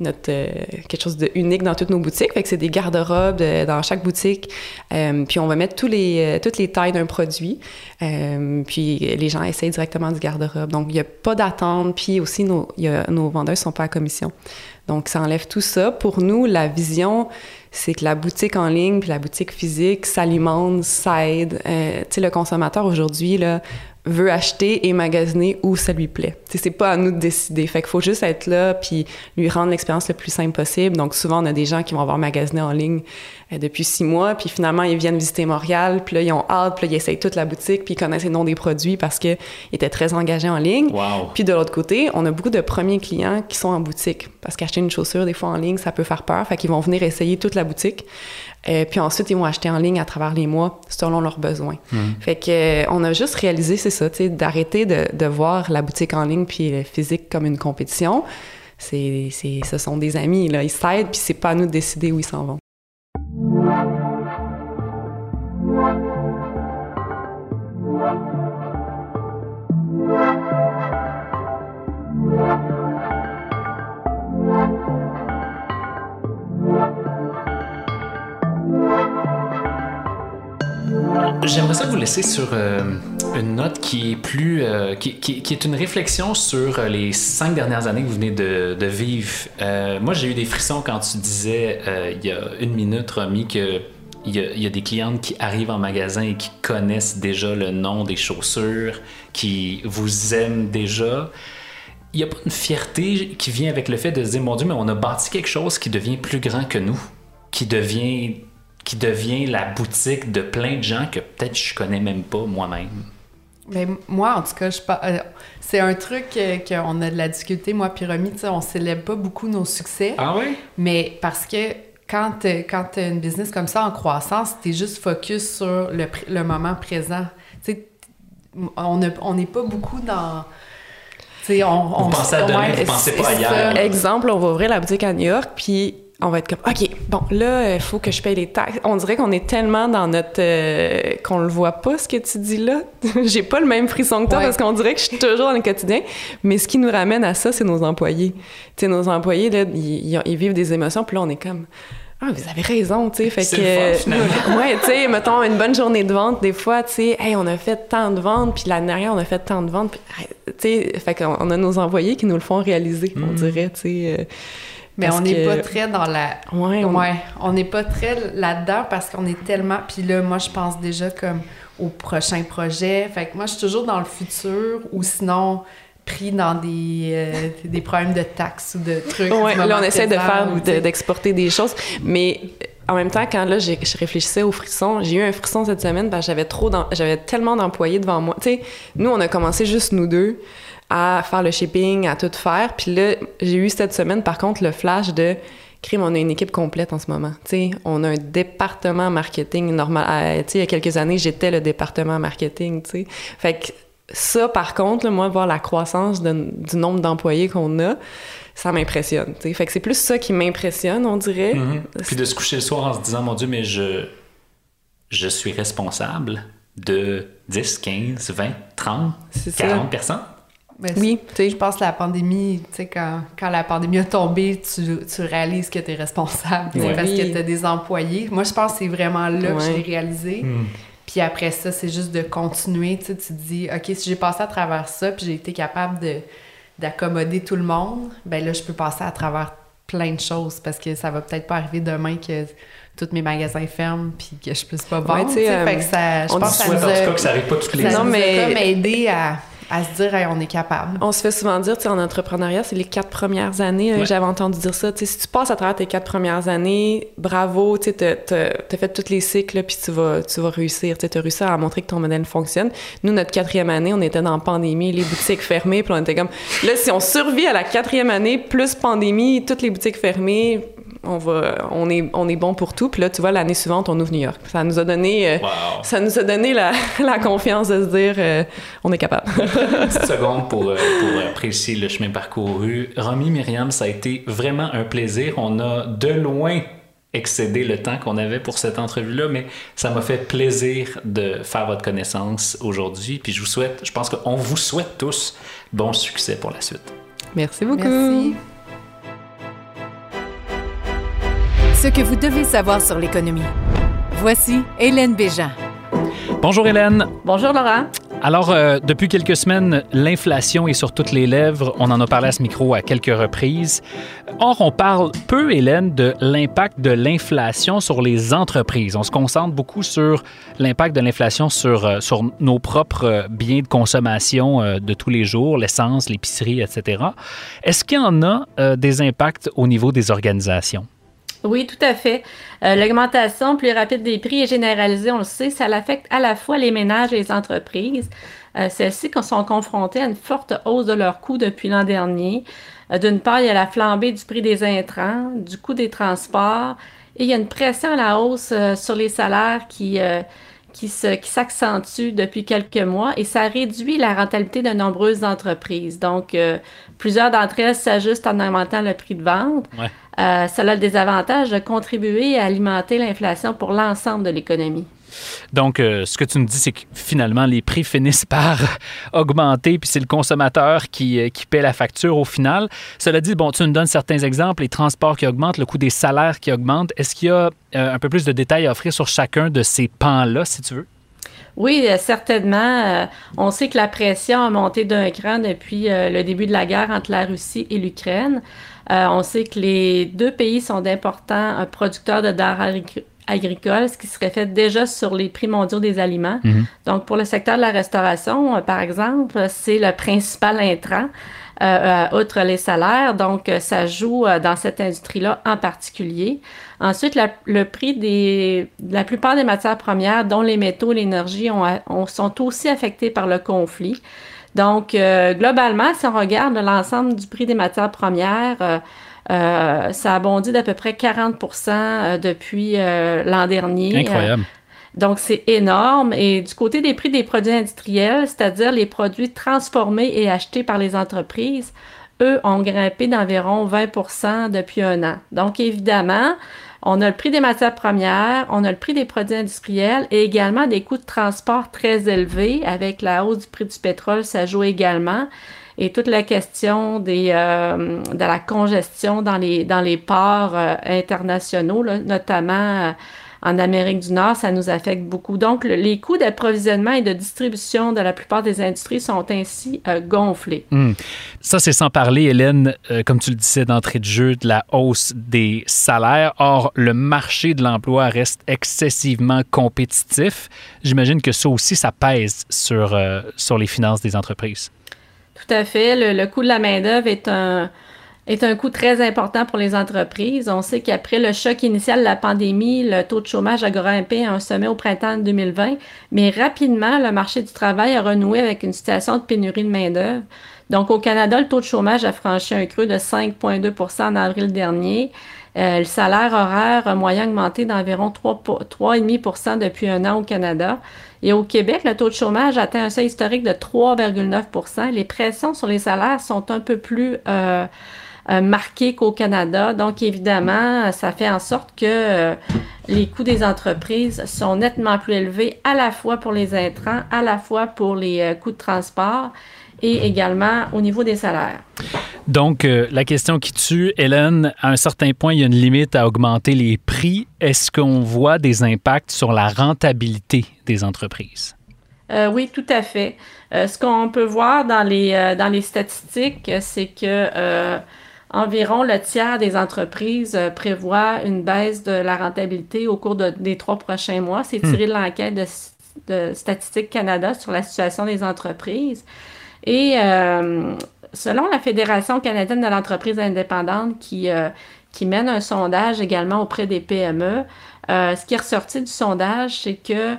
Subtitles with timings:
[0.00, 0.46] notre euh,
[0.88, 2.32] quelque chose de unique dans toutes nos boutiques.
[2.32, 4.50] Fait que c'est des garde-robes euh, dans chaque boutique.
[4.90, 7.58] Puis on va mettre tous les, toutes les tailles d'un produit.
[7.98, 10.70] Puis les gens essayent directement du garde-robe.
[10.70, 11.96] Donc il n'y a pas d'attente.
[11.96, 12.68] Puis aussi nos,
[13.08, 14.32] nos vendeurs sont pas à commission.
[14.88, 15.92] Donc ça enlève tout ça.
[15.92, 17.28] Pour nous, la vision,
[17.70, 21.60] c'est que la boutique en ligne puis la boutique physique s'alimente, s'aide.
[21.66, 23.62] Euh, tu sais, le consommateur aujourd'hui là
[24.04, 26.36] veut acheter et magasiner où ça lui plaît.
[26.48, 27.66] C'est pas à nous de décider.
[27.68, 30.96] Fait qu'il faut juste être là puis lui rendre l'expérience le plus simple possible.
[30.96, 33.02] Donc souvent on a des gens qui vont avoir magasiné en ligne
[33.52, 36.76] euh, depuis six mois puis finalement ils viennent visiter Montréal puis là ils ont hâte
[36.76, 39.20] puis là ils essayent toute la boutique puis ils connaissent les noms des produits parce
[39.20, 39.38] qu'ils
[39.72, 40.88] étaient très engagés en ligne.
[40.92, 41.30] Wow.
[41.32, 44.56] Puis de l'autre côté, on a beaucoup de premiers clients qui sont en boutique parce
[44.56, 46.44] qu'acheter une chaussure des fois en ligne, ça peut faire peur.
[46.48, 48.04] Fait qu'ils vont venir essayer toute la boutique.
[48.68, 51.78] Euh, puis ensuite, ils vont acheter en ligne à travers les mois selon leurs besoins.
[52.20, 55.70] Fait que euh, on a juste réalisé, c'est ça, tu sais, d'arrêter de, de voir
[55.70, 58.24] la boutique en ligne puis le physique comme une compétition.
[58.78, 60.62] C'est, ce sont des amis, là.
[60.62, 62.58] Ils s'aident puis c'est pas à nous de décider où ils s'en vont.
[81.44, 82.98] J'aimerais ça vous laisser sur euh,
[83.34, 87.88] une note qui est plus, euh, qui, est une réflexion sur euh, les cinq dernières
[87.88, 89.48] années que vous venez de, vivre.
[90.00, 91.80] Moi, j'ai eu des frissons quand tu disais
[92.14, 93.80] il y a une minute, Romy, que
[94.24, 97.56] il y, a, y a des clientes qui arrivent en magasin et qui connaissent déjà
[97.56, 99.00] le nom des chaussures,
[99.32, 101.30] qui vous aiment déjà.
[102.14, 104.54] Il n'y a pas une fierté qui vient avec le fait de se dire, mon
[104.54, 107.00] Dieu, mais on a bâti quelque chose qui devient plus grand que nous,
[107.50, 108.36] qui devient,
[108.84, 112.88] qui devient la boutique de plein de gens que peut-être je connais même pas moi-même.
[113.68, 115.00] Mais moi, en tout cas, je pas.
[115.04, 115.18] euh,
[115.60, 117.88] c'est un truc euh, qu'on a de la difficulté, moi,
[118.38, 120.14] sais, on célèbre pas beaucoup nos succès.
[120.18, 120.56] Ah oui?
[120.76, 121.68] Mais parce que
[122.10, 125.90] quand tu quand t'as une business comme ça en croissance, tu es juste focus sur
[125.92, 127.24] le, pr- le moment présent.
[127.64, 127.88] Tu sais,
[128.76, 130.44] on a- on n'est pas beaucoup dans.
[131.46, 133.48] tu sais, on, Vous on- pensez à demain, vous pensez pas c'est à hier.
[133.48, 133.82] ça.
[133.84, 136.88] Exemple, on va ouvrir la boutique à New York, puis on va être comme, OK,
[137.08, 138.78] bon, là, il faut que je paye les taxes.
[138.84, 140.40] On dirait qu'on est tellement dans notre...
[140.40, 142.80] euh, qu'on le voit pas, ce que tu dis là.
[143.24, 144.44] J'ai pas le même frisson que toi, Ouais.
[144.44, 146.00] parce qu'on dirait que je suis toujours dans le quotidien.
[146.42, 148.32] Mais ce qui nous ramène à ça, c'est nos employés.
[148.32, 148.40] Tu
[148.76, 151.66] sais, nos employés, là, ils, vivent des émotions, puis là, on est comme...
[152.24, 153.98] Ah, vous avez raison, tu sais, fait que...
[153.98, 154.24] finalement.
[154.56, 157.48] ouais, tu sais, mettons, une bonne journée de vente, des fois, tu sais, hey, on
[157.48, 160.00] a fait tant de ventes, puis l'année dernière, on a fait tant de ventes, puis,
[160.20, 160.52] hey, tu
[160.92, 163.80] sais, fait qu'on on a nos employés qui nous le font réaliser, on dirait, tu
[163.80, 164.16] sais...
[164.20, 164.24] euh,
[164.98, 166.36] Mais parce on n'est que- pas très dans la.
[166.52, 169.78] Ouais, on- Ouais, on n'est pas très là-dedans parce qu'on est tellement.
[169.88, 171.40] Puis là, moi, je pense déjà comme
[171.78, 173.08] au prochain projet.
[173.14, 175.62] Fait que moi, je suis toujours dans le futur ou sinon
[176.04, 179.32] pris dans des, euh, des problèmes de taxes ou de trucs.
[179.32, 182.40] Ouais, là, on essaie de faire, ou, tu de- d'exporter des choses, mais
[182.92, 186.10] en même temps, quand là, je réfléchissais au frisson, j'ai eu un frisson cette semaine
[186.10, 188.36] parce que j'avais trop, j'avais tellement d'employés devant moi.
[188.40, 188.62] Tu sais,
[188.96, 190.38] nous, on a commencé juste nous deux
[190.90, 194.62] à faire le shipping, à tout faire, puis là, j'ai eu cette semaine, par contre,
[194.62, 195.36] le flash de
[195.80, 197.32] crime, on a une équipe complète en ce moment.
[197.44, 200.44] Tu sais, on a un département marketing normal.
[200.46, 203.06] sais, il y a quelques années, j'étais le département marketing, tu sais.
[203.38, 203.68] Fait que
[204.12, 207.94] ça, par contre, là, moi, voir la croissance du nombre d'employés qu'on a,
[208.54, 209.34] ça m'impressionne.
[209.40, 211.54] Fait que c'est plus ça qui m'impressionne, on dirait.
[211.54, 211.82] Mhm.
[212.06, 214.06] Puis de se coucher le soir en se disant, mon Dieu, mais je,
[215.10, 216.44] je suis responsable
[216.76, 219.66] de 10, 15, 20, 30, C'est ça.
[219.68, 220.20] 40 personnes.
[220.78, 221.50] Mais Oui, tu sais.
[221.50, 225.22] Je pense que la pandémie, tu sais, quand, quand la pandémie a tombé, tu, tu
[225.22, 226.94] réalises que tu es responsable, Ouais.
[226.94, 228.28] parce que tu as des employés.
[228.32, 230.44] Moi, je pense que c'est vraiment là que je l'ai réalisé.
[231.06, 234.16] Puis après ça, c'est juste de continuer, tu sais, tu te dis, OK, si j'ai
[234.16, 236.16] passé à travers ça, puis j'ai été capable de
[236.78, 239.52] d'accommoder tout le monde, ben là, je peux passer à travers
[239.86, 242.44] plein de choses, parce que ça va peut-être pas arriver demain que
[242.96, 245.54] tous mes magasins ferment, puis que je puisse pas vendre, Ouais, tu tu sais, sais,
[245.56, 247.30] euh, fait que ça, je on pense dit que ça en tout cas que ça
[247.30, 249.38] arrive pas toutes les ça Non, mais- comme aidé à,
[249.72, 250.98] à se dire, Hey, on est capable.
[251.00, 253.94] On se fait souvent dire, tu sais, en entrepreneuriat, c'est les quatre premières années.
[253.94, 254.06] euh, Ouais.
[254.06, 254.92] J'avais entendu dire ça.
[254.92, 258.76] Tu sais, si tu passes à travers tes quatre premières années, bravo, tu sais, t'as-
[258.76, 260.98] fait tous les cycles, puis tu vas, tu vas réussir.
[260.98, 262.70] Tu as réussi à montrer que ton modèle fonctionne.
[263.02, 266.14] Nous, notre quatrième année, on était dans la pandémie, les boutiques fermées, puis on était
[266.14, 266.28] comme,
[266.64, 270.66] là, si on survit à la quatrième année, plus pandémie, toutes les boutiques fermées,
[271.04, 272.88] on va, on est, on est bon pour tout.
[272.88, 274.40] Puis là, tu vois, l'année suivante, on ouvre New York.
[274.48, 275.48] Ça nous a donné, euh, Wow.
[275.82, 278.44] ça nous a donné la, la confiance de se dire, euh,
[278.84, 279.30] on est capable.
[279.38, 279.46] Une
[279.88, 282.90] petite seconde pour, euh, pour apprécier le chemin parcouru.
[282.96, 285.34] Romy, Myriam, ça a été vraiment un plaisir.
[285.38, 286.60] On a de loin
[287.14, 291.66] excédé le temps qu'on avait pour cette entrevue-là, mais ça m'a fait plaisir de faire
[291.66, 293.18] votre connaissance aujourd'hui.
[293.22, 295.36] Puis je vous souhaite, je pense qu'on vous souhaite tous
[295.74, 296.92] bon succès pour la suite.
[297.36, 297.82] Merci beaucoup.
[297.86, 298.34] Merci.
[301.82, 303.42] Ce que vous devez savoir sur l'économie.
[304.18, 305.50] Voici Hélène Bégin.
[306.40, 307.06] Bonjour Hélène.
[307.24, 307.86] Bonjour Laurent.
[308.22, 311.74] Alors, euh, depuis quelques semaines, l'inflation est sur toutes les lèvres.
[311.80, 313.82] On en a parlé à ce micro à quelques reprises.
[314.38, 318.94] Or, on parle peu, Hélène, de l'impact de l'inflation sur les entreprises.
[318.94, 320.22] On se concentre beaucoup sur
[320.60, 325.10] l'impact de l'inflation sur, euh, sur nos propres euh, biens de consommation euh, de tous
[325.10, 327.02] les jours, l'essence, l'épicerie, etc.
[327.64, 330.86] Est-ce qu'il y en a euh, des impacts au niveau des organisations?
[331.44, 332.22] Oui, tout à fait.
[332.64, 336.36] Euh, L'augmentation plus rapide des prix est généralisée, on le sait, ça affecte à la
[336.36, 338.08] fois les ménages et les entreprises.
[338.56, 342.44] Euh, Celles-ci sont confrontées à une forte hausse de leurs coûts depuis l'an dernier.
[342.92, 345.90] Euh, D'une part, il y a la flambée du prix des intrants, du coût des
[345.90, 346.76] transports,
[347.16, 349.98] et il y a une pression à la hausse euh, sur les salaires qui,
[350.72, 355.98] qui se- qui s'accentue depuis quelques mois et ça réduit la rentabilité de nombreuses entreprises.
[355.98, 356.34] Donc,
[356.98, 359.66] plusieurs d'entre elles s'ajustent en augmentant le prix de vente.
[360.18, 364.86] Euh, cela a le désavantage de contribuer à alimenter l'inflation pour l'ensemble de l'économie.
[365.52, 368.58] Donc, euh, ce que tu me dis, c'est que finalement, les prix finissent par
[369.12, 372.68] augmenter, puis c'est le consommateur qui, euh, qui paie la facture au final.
[372.98, 375.90] Cela dit, bon, tu nous donnes certains exemples, les transports qui augmentent, le coût des
[375.90, 376.92] salaires qui augmente.
[376.96, 379.62] Est-ce qu'il y a euh, un peu plus de détails à offrir sur chacun de
[379.62, 380.86] ces pans-là, si tu veux?
[381.54, 383.06] Oui, certainement.
[383.36, 386.88] On sait que la pression a monté d'un cran depuis le début de la guerre
[386.88, 388.40] entre la Russie et l'Ukraine.
[388.90, 392.84] On sait que les deux pays sont d'importants producteurs de denrées
[393.26, 396.40] agricoles, ce qui serait fait déjà sur les prix mondiaux des aliments.
[396.42, 396.66] Mhm.
[396.86, 401.08] Donc, pour le secteur de la restauration, par exemple, c'est le principal intrant.
[402.12, 403.14] outre les salaires.
[403.14, 406.40] Donc, ça joue dans cette industrie-là en particulier.
[406.80, 411.48] Ensuite, le prix des, de la plupart des matières premières, dont les métaux, l'énergie,
[412.08, 414.02] sont aussi affectés par le conflit.
[414.54, 418.78] Donc, euh, globalement, si on regarde l'ensemble du prix des matières premières, euh,
[419.30, 424.00] euh, ça a bondi d'à peu près 40% depuis l'an dernier.
[424.00, 424.44] Incroyable.
[424.94, 426.12] donc, c'est énorme.
[426.12, 430.78] Et du côté des prix des produits industriels, c'est-à-dire les produits transformés et achetés par
[430.78, 431.72] les entreprises,
[432.20, 435.16] eux ont grimpé d'environ 20% depuis un an.
[435.32, 436.34] Donc, évidemment,
[436.82, 440.24] on a le prix des matières premières, on a le prix des produits industriels et
[440.24, 442.62] également des coûts de transport très élevés.
[442.64, 445.28] Avec la hausse du prix du pétrole, ça joue également.
[445.78, 450.74] Et toute la question des, euh, de la congestion dans les, dans les ports euh,
[450.84, 452.92] internationaux, notamment euh,
[453.42, 455.36] en Amérique du Nord, ça nous affecte beaucoup.
[455.36, 460.00] Donc, les coûts d'approvisionnement et de distribution de la plupart des industries sont ainsi euh,
[460.00, 460.64] gonflés.
[460.70, 460.92] Hmm.
[461.40, 464.64] Ça, c'est sans parler, Hélène, euh, comme tu le disais d'entrée de jeu, de la
[464.70, 466.34] hausse des salaires.
[466.38, 470.48] Or, le marché de l'emploi reste excessivement compétitif.
[470.84, 474.70] J'imagine que ça aussi, ça pèse sur, euh, sur les finances des entreprises.
[475.34, 475.96] Tout à fait.
[475.96, 477.70] Le, le coût de la main-d'œuvre est un
[478.26, 480.48] est un coût très important pour les entreprises.
[480.48, 484.24] On sait qu'après le choc initial de la pandémie, le taux de chômage a grimpé
[484.24, 485.76] à un sommet au printemps 2020,
[486.12, 490.22] mais rapidement, le marché du travail a renoué avec une situation de pénurie de main-d'œuvre.
[490.70, 494.52] Donc, au Canada, le taux de chômage a franchi un creux de 5,2% en avril
[494.52, 495.10] dernier.
[495.58, 500.78] Euh, le salaire horaire moyen a augmenté d'environ 3,5% depuis un an au Canada.
[501.22, 505.52] Et au Québec, le taux de chômage atteint un seuil historique de 3,9% Les pressions
[505.52, 507.66] sur les salaires sont un peu plus euh,
[508.28, 509.74] marqué qu'au Canada.
[509.74, 512.34] Donc, évidemment, ça fait en sorte que euh,
[512.88, 517.22] les coûts des entreprises sont nettement plus élevés à la fois pour les intrants, à
[517.22, 519.32] la fois pour les euh, coûts de transport
[519.82, 521.60] et également au niveau des salaires.
[522.28, 525.96] Donc, la question qui tue, Hélène, à un certain point, il y a une limite
[525.96, 527.26] à augmenter les prix.
[527.40, 531.56] Est-ce qu'on voit des impacts sur la rentabilité des entreprises?
[532.30, 533.16] oui, tout à fait.
[533.50, 537.80] ce qu'on peut voir dans les, dans les statistiques, c'est que
[538.32, 543.56] environ le tiers des entreprises euh, prévoient une baisse de la rentabilité au cours des
[543.56, 544.42] trois prochains mois.
[544.44, 549.04] C'est tiré de l'enquête de, Statistique Canada sur la situation des entreprises.
[549.64, 550.74] Et euh,
[551.12, 554.48] selon la Fédération canadienne de l'entreprise indépendante qui, euh,
[554.90, 557.44] qui mène un sondage également auprès des PME,
[557.88, 560.16] ce qui est ressorti du sondage, c'est que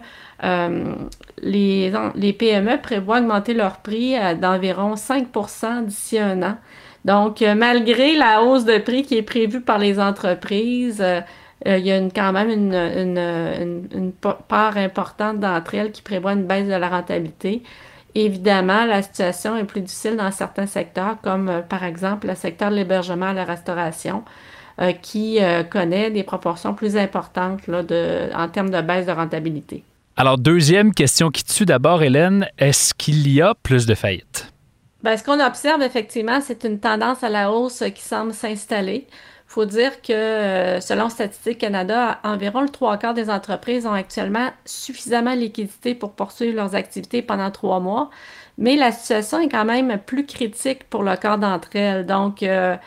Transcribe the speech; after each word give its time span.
les, 1.41 1.91
les 2.15 2.33
PME 2.33 2.81
prévoient 2.81 3.17
augmenter 3.17 3.53
leur 3.53 3.77
prix 3.77 4.15
d'environ 4.39 4.93
5% 4.93 5.85
d'ici 5.85 6.19
un 6.19 6.43
an. 6.43 6.57
Donc, 7.05 7.41
euh, 7.41 7.55
malgré 7.55 8.15
la 8.15 8.43
hausse 8.43 8.65
de 8.65 8.77
prix 8.77 9.03
qui 9.03 9.17
est 9.17 9.23
prévue 9.23 9.61
par 9.61 9.77
les 9.77 9.99
entreprises, 9.99 11.01
euh, 11.01 11.21
euh, 11.67 11.77
il 11.77 11.85
y 11.85 11.91
a 11.91 11.99
quand 11.99 12.31
même 12.31 12.49
une, 12.49 14.11
part 14.47 14.77
importante 14.77 15.39
d'entre 15.39 15.75
elles 15.75 15.91
qui 15.91 16.01
prévoit 16.01 16.33
une 16.33 16.45
baisse 16.45 16.67
de 16.67 16.73
la 16.73 16.89
rentabilité. 16.89 17.63
Évidemment, 18.15 18.85
la 18.85 19.01
situation 19.01 19.57
est 19.57 19.63
plus 19.63 19.81
difficile 19.81 20.17
dans 20.17 20.31
certains 20.31 20.67
secteurs, 20.67 21.17
comme 21.23 21.63
par 21.67 21.83
exemple 21.83 22.27
le 22.27 22.35
secteur 22.35 22.69
de 22.69 22.75
l'hébergement 22.75 23.31
et 23.31 23.33
la 23.33 23.43
restauration, 23.43 24.23
qui 25.01 25.39
connaît 25.71 26.11
des 26.11 26.21
proportions 26.21 26.75
plus 26.75 26.95
importantes 26.95 27.61
en 27.69 28.47
termes 28.49 28.69
de 28.69 28.81
baisse 28.81 29.07
de 29.07 29.11
rentabilité. 29.11 29.83
Alors, 30.15 30.37
deuxième 30.37 30.93
question 30.93 31.31
qui 31.31 31.43
tue 31.43 31.65
d'abord, 31.65 32.03
Hélène, 32.03 32.47
est-ce 32.59 32.93
qu'il 32.93 33.27
y 33.31 33.41
a 33.41 33.55
plus 33.63 33.87
de 33.87 33.95
faillites? 33.95 34.52
Ben, 35.03 35.17
ce 35.17 35.23
qu'on 35.23 35.39
observe 35.45 35.81
effectivement, 35.81 36.39
c'est 36.41 36.63
une 36.63 36.79
tendance 36.79 37.23
à 37.23 37.29
la 37.29 37.51
hausse 37.51 37.83
qui 37.93 38.01
semble 38.01 38.33
s'installer. 38.33 39.05
Il 39.09 39.53
faut 39.53 39.65
dire 39.65 40.01
que, 40.01 40.13
euh, 40.13 40.79
selon 40.79 41.09
Statistique 41.09 41.59
Canada, 41.59 42.19
environ 42.23 42.61
le 42.61 42.69
trois 42.69 42.97
quarts 42.97 43.13
des 43.13 43.29
entreprises 43.29 43.85
ont 43.85 43.93
actuellement 43.93 44.49
suffisamment 44.65 45.35
de 45.35 45.41
liquidité 45.41 45.93
pour 45.93 46.13
poursuivre 46.13 46.55
leurs 46.55 46.73
activités 46.75 47.21
pendant 47.21 47.51
trois 47.51 47.79
mois, 47.81 48.09
mais 48.57 48.75
la 48.77 48.91
situation 48.91 49.39
est 49.39 49.49
quand 49.49 49.65
même 49.65 49.99
plus 49.99 50.25
critique 50.25 50.85
pour 50.89 51.03
le 51.03 51.15
quart 51.17 51.37
d'entre 51.37 51.75
elles. 51.75 52.05
Donc, 52.05 52.41
euh, 52.41 52.77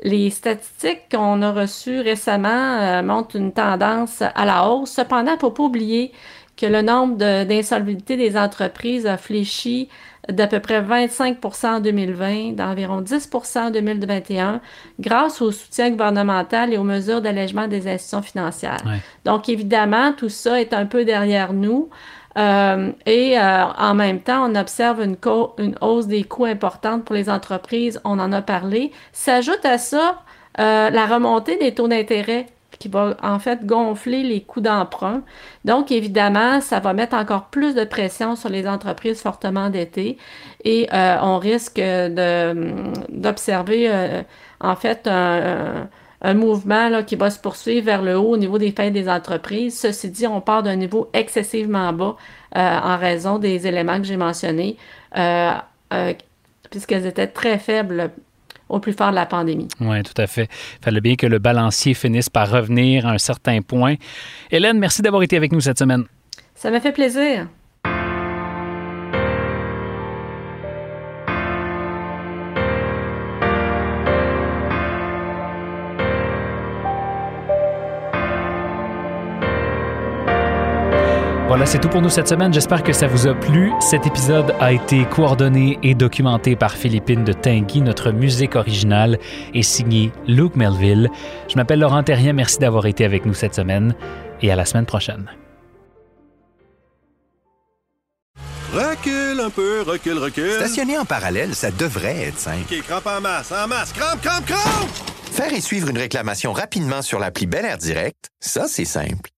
les 0.00 0.30
statistiques 0.30 1.02
qu'on 1.10 1.42
a 1.42 1.52
reçues 1.52 2.00
récemment 2.00 2.48
euh, 2.80 3.02
montrent 3.02 3.36
une 3.36 3.52
tendance 3.52 4.22
à 4.22 4.44
la 4.46 4.68
hausse. 4.68 4.92
Cependant, 4.92 5.32
il 5.32 5.34
ne 5.34 5.40
faut 5.40 5.50
pas 5.50 5.62
oublier 5.64 6.12
que 6.56 6.66
le 6.66 6.82
nombre 6.82 7.16
d'insolvabilités 7.44 8.16
des 8.16 8.36
entreprises 8.36 9.06
a 9.06 9.16
fléchi 9.16 9.88
d'à 10.28 10.46
peu 10.46 10.60
près 10.60 10.80
25 10.80 11.38
en 11.64 11.80
2020, 11.80 12.52
d'environ 12.52 13.00
10 13.00 13.30
en 13.56 13.70
2021, 13.70 14.60
grâce 14.98 15.40
au 15.40 15.52
soutien 15.52 15.90
gouvernemental 15.90 16.72
et 16.72 16.78
aux 16.78 16.84
mesures 16.84 17.20
d'allègement 17.20 17.68
des 17.68 17.86
institutions 17.86 18.22
financières. 18.22 18.82
Donc, 19.24 19.48
évidemment, 19.48 20.12
tout 20.12 20.28
ça 20.28 20.60
est 20.60 20.72
un 20.72 20.86
peu 20.86 21.04
derrière 21.04 21.52
nous. 21.52 21.88
Euh, 22.36 22.92
et 23.06 23.38
euh, 23.38 23.64
en 23.78 23.94
même 23.94 24.20
temps, 24.20 24.50
on 24.50 24.54
observe 24.56 25.00
une, 25.02 25.16
une, 25.58 25.74
hausse 25.80 26.06
des 26.06 26.24
coûts 26.24 26.44
importante 26.44 27.04
pour 27.04 27.14
les 27.14 27.30
entreprises. 27.30 28.00
On 28.04 28.18
en 28.18 28.32
a 28.32 28.42
parlé. 28.42 28.92
S'ajoute 29.12 29.64
à 29.64 29.78
ça 29.78 30.22
euh, 30.58 30.90
la 30.90 31.06
remontée 31.06 31.56
des 31.56 31.72
taux 31.74 31.88
d'intérêt 31.88 32.46
qui 32.78 32.88
va 32.88 33.16
en 33.22 33.38
fait 33.38 33.64
gonfler 33.64 34.22
les 34.22 34.42
coûts 34.42 34.60
d'emprunt. 34.60 35.22
Donc, 35.64 35.90
évidemment, 35.90 36.60
ça 36.60 36.80
va 36.80 36.92
mettre 36.92 37.16
encore 37.16 37.46
plus 37.46 37.74
de 37.74 37.84
pression 37.84 38.36
sur 38.36 38.48
les 38.48 38.68
entreprises 38.68 39.20
fortement 39.20 39.62
endettées 39.62 40.18
et 40.64 40.88
euh, 40.92 41.16
on 41.22 41.38
risque 41.38 41.80
d'observer 43.08 43.88
euh, 43.88 44.22
en 44.60 44.76
fait 44.76 45.06
un, 45.06 45.88
mouvement 46.34 46.88
là, 46.88 47.02
qui 47.04 47.14
va 47.14 47.30
se 47.30 47.38
poursuivre 47.38 47.86
vers 47.86 48.02
le 48.02 48.18
haut 48.18 48.32
au 48.32 48.36
niveau 48.36 48.58
des 48.58 48.72
faits 48.72 48.92
des 48.92 49.08
entreprises. 49.08 49.78
Ceci 49.78 50.10
dit, 50.10 50.26
on 50.26 50.40
part 50.40 50.62
d'un 50.64 50.76
niveau 50.76 51.08
excessivement 51.12 51.92
bas 51.92 52.16
euh, 52.56 52.60
en 52.60 52.96
raison 52.96 53.38
des 53.38 53.66
éléments 53.66 53.98
que 53.98 54.04
j'ai 54.04 54.16
mentionnés, 54.16 54.76
puisqu'elles 56.70 57.06
étaient 57.06 57.28
très 57.28 57.58
faibles 57.58 58.10
au 58.68 58.80
plus 58.80 58.92
fort 58.92 59.10
de 59.10 59.14
la 59.14 59.26
pandémie. 59.26 59.68
Oui, 59.80 60.02
tout 60.02 60.20
à 60.20 60.26
fait. 60.26 60.48
Il 60.80 60.84
fallait 60.84 61.00
bien 61.00 61.16
que 61.16 61.26
le 61.26 61.38
balancier 61.38 61.94
finisse 61.94 62.28
par 62.28 62.50
revenir 62.50 63.06
à 63.06 63.12
un 63.12 63.18
certain 63.18 63.62
point. 63.62 63.94
Hélène, 64.50 64.78
merci 64.78 65.02
d'avoir 65.02 65.22
été 65.22 65.36
avec 65.36 65.52
nous 65.52 65.60
cette 65.60 65.78
semaine. 65.78 66.04
Ça 66.54 66.70
m'a 66.70 66.80
fait 66.80 66.92
plaisir. 66.92 67.48
Voilà, 81.56 81.70
c'est 81.70 81.78
tout 81.78 81.88
pour 81.88 82.02
nous 82.02 82.10
cette 82.10 82.28
semaine. 82.28 82.52
J'espère 82.52 82.82
que 82.82 82.92
ça 82.92 83.06
vous 83.06 83.26
a 83.26 83.32
plu. 83.32 83.72
Cet 83.80 84.06
épisode 84.06 84.54
a 84.60 84.72
été 84.72 85.06
coordonné 85.06 85.78
et 85.82 85.94
documenté 85.94 86.54
par 86.54 86.72
Philippine 86.72 87.24
de 87.24 87.32
Tinguy. 87.32 87.80
Notre 87.80 88.10
musique 88.10 88.56
originale 88.56 89.18
est 89.54 89.62
signée 89.62 90.12
Luke 90.28 90.54
Melville. 90.54 91.08
Je 91.48 91.56
m'appelle 91.56 91.78
Laurent 91.78 92.02
Terrien. 92.02 92.34
Merci 92.34 92.58
d'avoir 92.58 92.84
été 92.84 93.06
avec 93.06 93.24
nous 93.24 93.32
cette 93.32 93.54
semaine 93.54 93.94
et 94.42 94.52
à 94.52 94.54
la 94.54 94.66
semaine 94.66 94.84
prochaine. 94.84 95.30
Recule 98.74 99.40
un 99.40 99.48
peu, 99.48 99.80
recule, 99.80 100.18
recule. 100.18 100.52
Stationner 100.60 100.98
en 100.98 101.06
parallèle, 101.06 101.54
ça 101.54 101.70
devrait 101.70 102.24
être 102.24 102.38
simple. 102.38 102.66
OK, 102.70 102.82
crampe 102.82 103.06
en 103.06 103.22
masse, 103.22 103.50
en 103.52 103.66
masse. 103.66 103.94
Crampe, 103.94 104.20
crampe, 104.20 104.44
crampe! 104.44 104.90
Faire 105.32 105.54
et 105.54 105.62
suivre 105.62 105.88
une 105.88 105.96
réclamation 105.96 106.52
rapidement 106.52 107.00
sur 107.00 107.18
l'appli 107.18 107.46
Bel 107.46 107.64
Air 107.64 107.78
Direct, 107.78 108.28
ça, 108.40 108.68
c'est 108.68 108.84
simple. 108.84 109.30